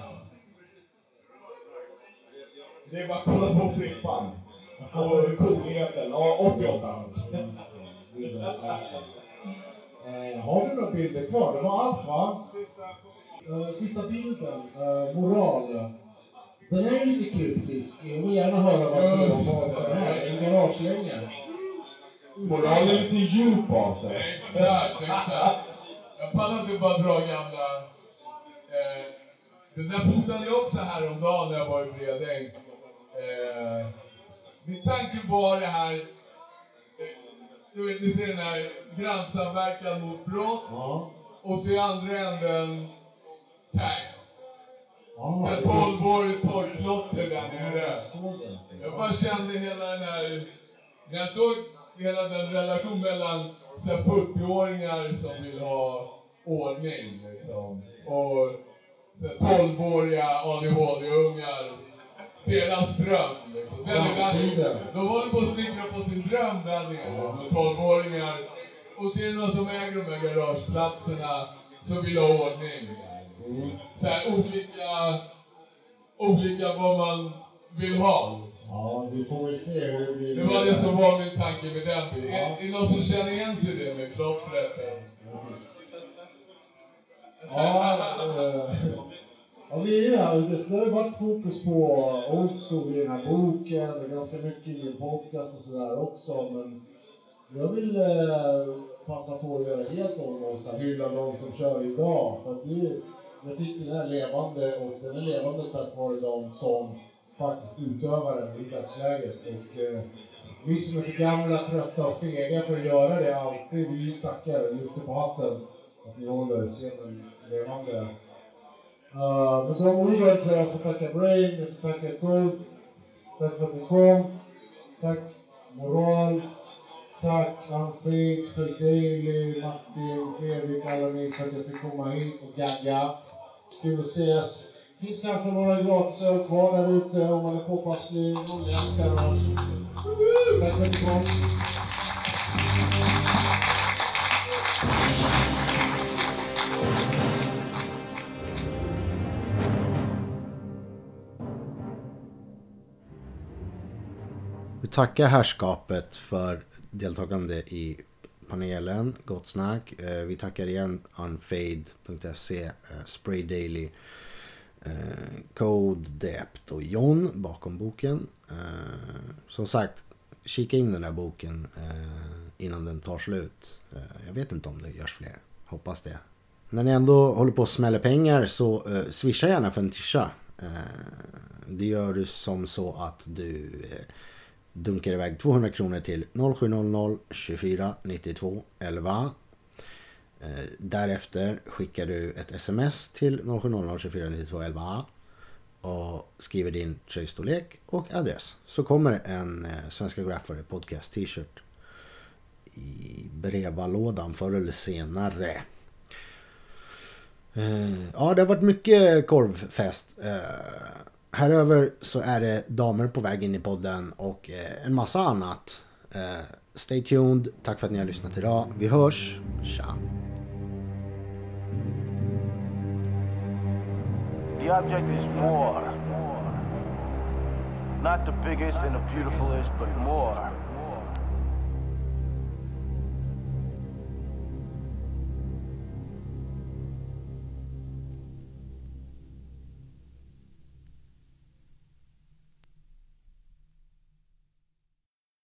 Det 2.92 2.98
är 2.98 3.08
bara 3.08 3.18
att 3.18 3.26
kolla 3.26 3.60
på 3.60 3.74
flippan. 3.76 4.32
Och 4.94 5.38
coolheten. 5.38 6.12
Ja, 6.12 6.38
88. 6.40 7.04
Eh, 10.08 10.40
har 10.40 10.70
vi 10.70 10.76
några 10.76 10.92
bilder 10.92 11.28
kvar? 11.30 11.56
Det 11.56 11.62
var 11.62 11.84
allt 11.84 12.08
va? 12.08 12.48
Eh, 13.50 13.74
sista 13.74 14.08
bilden, 14.08 14.62
eh, 14.76 15.20
moral. 15.20 15.94
Den 16.70 16.86
är 16.86 17.06
lite 17.06 17.38
kryptisk. 17.38 18.06
Jag 18.06 18.22
vill 18.22 18.36
gärna 18.36 18.58
höra 18.58 18.90
varför 18.90 19.18
de 19.28 19.78
har 19.78 19.90
den 19.90 19.98
här. 19.98 20.28
En 20.28 20.44
garagelänge. 20.44 21.30
Moral 22.38 22.90
är 22.90 23.02
lite 23.02 23.16
djup 23.16 23.72
av 23.72 23.94
sig. 23.94 24.18
Exakt, 24.38 25.02
exakt. 25.02 25.58
Jag 26.20 26.32
pallar 26.32 26.62
inte 26.62 26.78
bara 26.78 26.98
dra 26.98 27.20
gamla... 27.20 27.78
Eh, 28.78 29.06
den 29.76 29.90
där 29.90 30.00
fotade 30.00 30.46
jag 30.46 30.64
också 30.64 30.78
häromdagen 30.78 31.52
när 31.52 31.58
jag 31.60 31.66
var 31.66 31.86
i 31.86 31.92
Bredäng. 31.92 32.46
Eh, 32.46 33.88
min 34.64 34.84
tanke 34.84 35.18
var 35.28 35.60
det 35.60 35.66
här... 35.66 36.17
Du 37.78 37.88
vet, 37.88 38.02
ni 38.02 38.12
ser 38.12 38.28
den 38.28 38.38
här 38.38 38.70
grannsamverkan 38.98 40.02
mot 40.02 40.26
brott 40.26 40.64
Ja. 40.72 41.12
och 41.42 41.60
så 41.60 41.72
i 41.72 41.78
andra 41.78 42.18
änden 42.18 42.88
tax. 43.74 44.32
Ja, 45.18 45.50
En 45.52 45.64
12-årig 45.64 46.42
torgklotter 46.42 47.30
där 47.30 47.42
nere. 47.42 47.98
jag. 48.14 48.82
Jag 48.82 48.92
bara 48.98 49.14
kände 49.14 49.60
hela 49.60 49.86
den 49.86 50.04
här... 50.04 50.48
När 51.12 51.20
jag 51.20 51.30
såg 51.30 51.54
hela 51.98 52.22
den 52.24 52.54
relation 52.54 53.02
mellan 53.02 53.56
så 53.80 53.90
här 53.90 54.04
40-åringar 54.04 55.14
som 55.14 55.44
vill 55.44 55.60
ha 55.60 56.10
ordning 56.46 57.28
liksom. 57.34 57.82
Och 58.06 58.52
12-åriga 59.40 60.28
ADHD-ungar, 60.44 61.72
deras 62.48 62.98
dröm 62.98 63.36
liksom. 63.54 63.78
Framtiden. 63.86 64.78
de 64.94 65.08
håller 65.08 65.32
på 65.32 65.38
att 65.38 65.46
snickra 65.46 65.84
på 65.96 66.02
sin 66.02 66.28
dröm 66.28 66.58
där 66.66 66.84
nere, 66.84 67.34
med 67.36 67.52
12-åringar. 67.52 68.38
Och 68.98 69.12
så 69.12 69.24
är 69.24 69.28
det 69.28 69.34
någon 69.34 69.52
som 69.52 69.68
äger 69.68 69.96
de 69.96 70.14
här 70.14 70.24
garageplatserna 70.24 71.48
som 71.84 72.02
vill 72.02 72.18
ha 72.18 72.28
ordning. 72.28 72.90
Så 73.96 74.08
här 74.08 74.34
olika, 74.34 75.20
olika 76.18 76.74
vad 76.74 76.98
man 76.98 77.32
vill 77.78 77.98
ha. 77.98 78.40
Ja, 78.70 79.10
vi 79.12 79.26
får 79.26 79.46
väl 79.46 79.60
se 79.60 79.80
hur 79.80 80.06
det 80.08 80.14
blir. 80.14 80.36
Det 80.36 80.44
var 80.44 80.66
det 80.66 80.76
som 80.76 80.98
var 80.98 81.20
min 81.20 81.38
tanke 81.38 81.66
med 81.66 81.88
den 81.88 82.14
bilden. 82.14 82.34
Är, 82.34 82.58
är 82.58 82.66
det 82.66 82.72
någon 82.72 82.88
som 82.88 83.02
känner 83.02 83.32
igen 83.32 83.56
sig 83.56 83.70
i 83.72 83.86
det 83.86 83.94
med 83.94 84.14
klottret? 84.14 84.72
Ja, 87.56 87.94
eh, 88.24 89.17
ja, 89.70 89.80
vi 89.80 90.06
är 90.06 90.10
ju 90.10 90.16
här. 90.16 90.36
Det 90.36 90.70
det 90.70 90.78
har 90.78 90.86
ju 90.86 90.92
varit 90.92 91.18
fokus 91.18 91.66
på 91.66 91.72
old 92.32 92.52
school 92.70 92.96
i 92.96 93.00
den 93.00 93.12
här 93.12 93.26
boken 93.26 94.04
och 94.04 94.10
ganska 94.10 94.38
mycket 94.38 94.68
i 94.68 94.84
min 94.84 94.98
podcast 94.98 95.58
och 95.58 95.64
sådär 95.64 96.02
också. 96.02 96.50
Men 96.52 96.86
jag 97.56 97.68
vill 97.68 97.96
eh, 97.96 98.76
passa 99.06 99.38
på 99.38 99.58
att 99.58 99.68
göra 99.68 99.90
helt 99.90 100.20
om 100.20 100.44
och 100.44 100.60
så 100.60 100.72
här, 100.72 100.80
hylla 100.80 101.10
de 101.10 101.38
som 101.38 101.54
kör 101.54 101.86
idag. 101.86 102.38
För 102.44 102.52
att 102.52 102.66
vi, 102.66 103.02
jag 103.48 103.58
fick 103.58 103.80
den 103.80 103.96
är 103.96 104.08
levande 104.08 104.78
och 104.78 104.92
den 105.02 105.16
är 105.16 105.22
levande 105.22 105.64
tack 105.72 105.98
vare 105.98 106.20
de 106.20 106.52
som 106.52 107.00
faktiskt 107.38 107.80
utövar 107.80 108.36
den 108.36 108.66
i 108.66 108.70
dagsläget. 108.70 109.36
Och, 109.42 109.80
eh, 109.82 110.02
vi 110.66 110.78
som 110.78 111.00
är 111.00 111.04
för 111.04 111.20
gamla, 111.20 111.58
trötta 111.58 112.08
och 112.08 112.20
fega 112.20 112.62
för 112.62 112.78
att 112.78 112.86
göra 112.86 113.22
det 113.22 113.40
alltid, 113.40 113.92
vi 113.92 114.22
tackar, 114.22 114.74
lyfter 114.74 115.02
på 115.02 115.14
hatten 115.14 115.68
att 116.06 116.18
ni 116.18 116.28
håller 116.28 116.68
scenen 116.68 117.32
levande. 117.50 118.08
Eh, 119.18 119.24
uh, 119.24 119.68
med 119.68 119.76
de 119.78 119.96
orden 119.96 120.38
får 120.44 120.54
jag 120.54 120.72
få 120.72 120.78
tacka 120.78 121.14
Brain, 121.14 121.60
jag 121.60 121.68
får 121.82 121.92
tacka 121.92 122.12
Cold. 122.20 122.60
tack 123.40 123.58
för 123.58 123.66
att 123.66 123.76
ni 123.76 123.86
kom. 123.88 124.24
Tack 125.02 125.20
Moral, 125.74 126.42
tack 127.22 127.56
Unfade, 127.72 128.44
Spray 128.44 128.74
Daily, 128.80 129.62
Martin, 129.62 130.34
Fredrik, 130.40 130.86
alla 130.86 131.08
ni 131.08 131.32
för 131.32 131.48
att 131.48 131.54
jag 131.54 131.66
fick 131.66 131.82
komma 131.82 132.10
hit 132.10 132.42
och 132.44 132.56
gagga. 132.56 133.12
Kul 133.82 134.00
att 134.00 134.06
ses. 134.06 134.68
Finns 135.00 135.22
kanske 135.22 135.52
några 135.52 135.82
gratisöl 135.82 136.48
kvar 136.48 136.78
där 136.78 136.98
ute 136.98 137.34
om 137.34 137.44
man 137.44 137.56
är 137.58 137.64
påpasslig. 137.64 138.38
Jag 138.48 138.70
älskar 138.70 139.06
dem. 139.06 139.58
Tack 140.62 140.76
för 140.76 140.86
att 140.86 140.92
ni 140.92 141.06
kom. 141.06 141.67
Tacka 154.98 155.28
herrskapet 155.28 156.16
för 156.16 156.62
deltagande 156.92 157.56
i 157.56 157.98
panelen. 158.50 159.16
Gott 159.26 159.48
snack. 159.48 160.00
Eh, 160.00 160.24
vi 160.24 160.36
tackar 160.36 160.68
igen 160.68 161.02
unfade.se, 161.16 162.64
eh, 162.64 162.72
Spray 163.06 163.44
Daily, 163.44 163.90
eh, 164.82 164.92
Code 165.54 166.10
Dept 166.10 166.72
och 166.72 166.84
John 166.84 167.32
bakom 167.42 167.78
boken. 167.78 168.28
Som 169.50 169.68
sagt, 169.68 170.04
kika 170.46 170.78
in 170.78 170.92
den 170.92 171.04
här 171.04 171.12
boken 171.12 171.68
innan 172.58 172.86
den 172.86 173.00
tar 173.00 173.18
slut. 173.18 173.80
Jag 174.28 174.34
vet 174.34 174.52
inte 174.52 174.70
om 174.70 174.82
det 174.82 174.90
görs 174.90 175.14
fler. 175.14 175.38
Hoppas 175.66 176.02
det. 176.02 176.20
När 176.70 176.84
ni 176.84 176.92
ändå 176.92 177.34
håller 177.34 177.52
på 177.52 177.64
att 177.64 177.70
smälla 177.70 178.00
pengar 178.00 178.46
så 178.46 178.88
eh, 178.88 179.10
swisha 179.12 179.48
gärna 179.48 179.72
för 179.72 179.82
en 179.82 179.92
tisha. 179.92 180.32
Eh, 180.58 180.68
det 181.68 181.86
gör 181.86 182.14
du 182.14 182.26
som 182.26 182.68
så 182.68 182.96
att 182.96 183.22
du 183.24 183.82
eh, 183.92 184.06
dunkar 184.78 185.12
iväg 185.12 185.40
200 185.40 185.70
kronor 185.70 186.00
till 186.00 186.26
0700 186.60 187.18
24 187.32 187.96
92 188.04 188.64
11. 188.80 189.32
Därefter 190.78 191.60
skickar 191.66 192.06
du 192.06 192.32
ett 192.32 192.52
sms 192.52 193.10
till 193.10 193.38
0700 193.62 194.00
24 194.00 194.30
92 194.30 194.62
11 194.62 195.06
och 195.82 196.34
skriver 196.40 196.72
din 196.72 197.00
tröjstorlek 197.12 197.80
och 197.86 198.14
adress. 198.14 198.56
Så 198.66 198.84
kommer 198.84 199.22
en 199.26 199.66
eh, 199.66 199.90
Svenska 199.90 200.24
Graffare 200.24 200.64
Podcast 200.64 201.14
t-shirt 201.14 201.60
i 202.74 203.30
brevlådan 203.34 204.34
förr 204.34 204.56
eller 204.56 204.72
senare. 204.72 205.62
Eh, 207.54 208.12
ja, 208.14 208.34
det 208.34 208.42
har 208.42 208.46
varit 208.46 208.62
mycket 208.62 209.28
korvfest. 209.28 210.16
Eh, 210.24 210.38
Eh, 211.34 211.40
här 211.40 211.50
över 211.50 211.90
så 212.02 212.22
är 212.22 212.42
det 212.42 212.64
damer 212.68 213.08
på 213.08 213.22
väg 213.22 213.44
in 213.44 213.56
i 213.56 213.60
podden 213.60 214.14
och 214.18 214.50
eh, 214.50 214.86
en 214.86 214.94
massa 214.94 215.20
annat. 215.20 215.82
Eh, 216.16 216.46
stay 216.76 217.04
tuned. 217.04 217.48
Tack 217.64 217.80
för 217.80 217.88
att 217.88 217.94
ni 217.94 218.00
har 218.00 218.06
lyssnat 218.06 218.38
idag. 218.38 218.74
Vi 218.80 218.88
hörs. 218.88 219.40
Tja! 219.64 219.86
The 224.60 224.72
object 224.72 225.06
is 225.20 225.26
more. 225.42 225.92
Not 228.04 228.26
the 228.26 228.50
biggest 228.50 228.78
and 228.78 228.96
the 228.96 229.16
beautifulest, 229.16 229.72
but 229.80 229.90
more. 229.98 230.52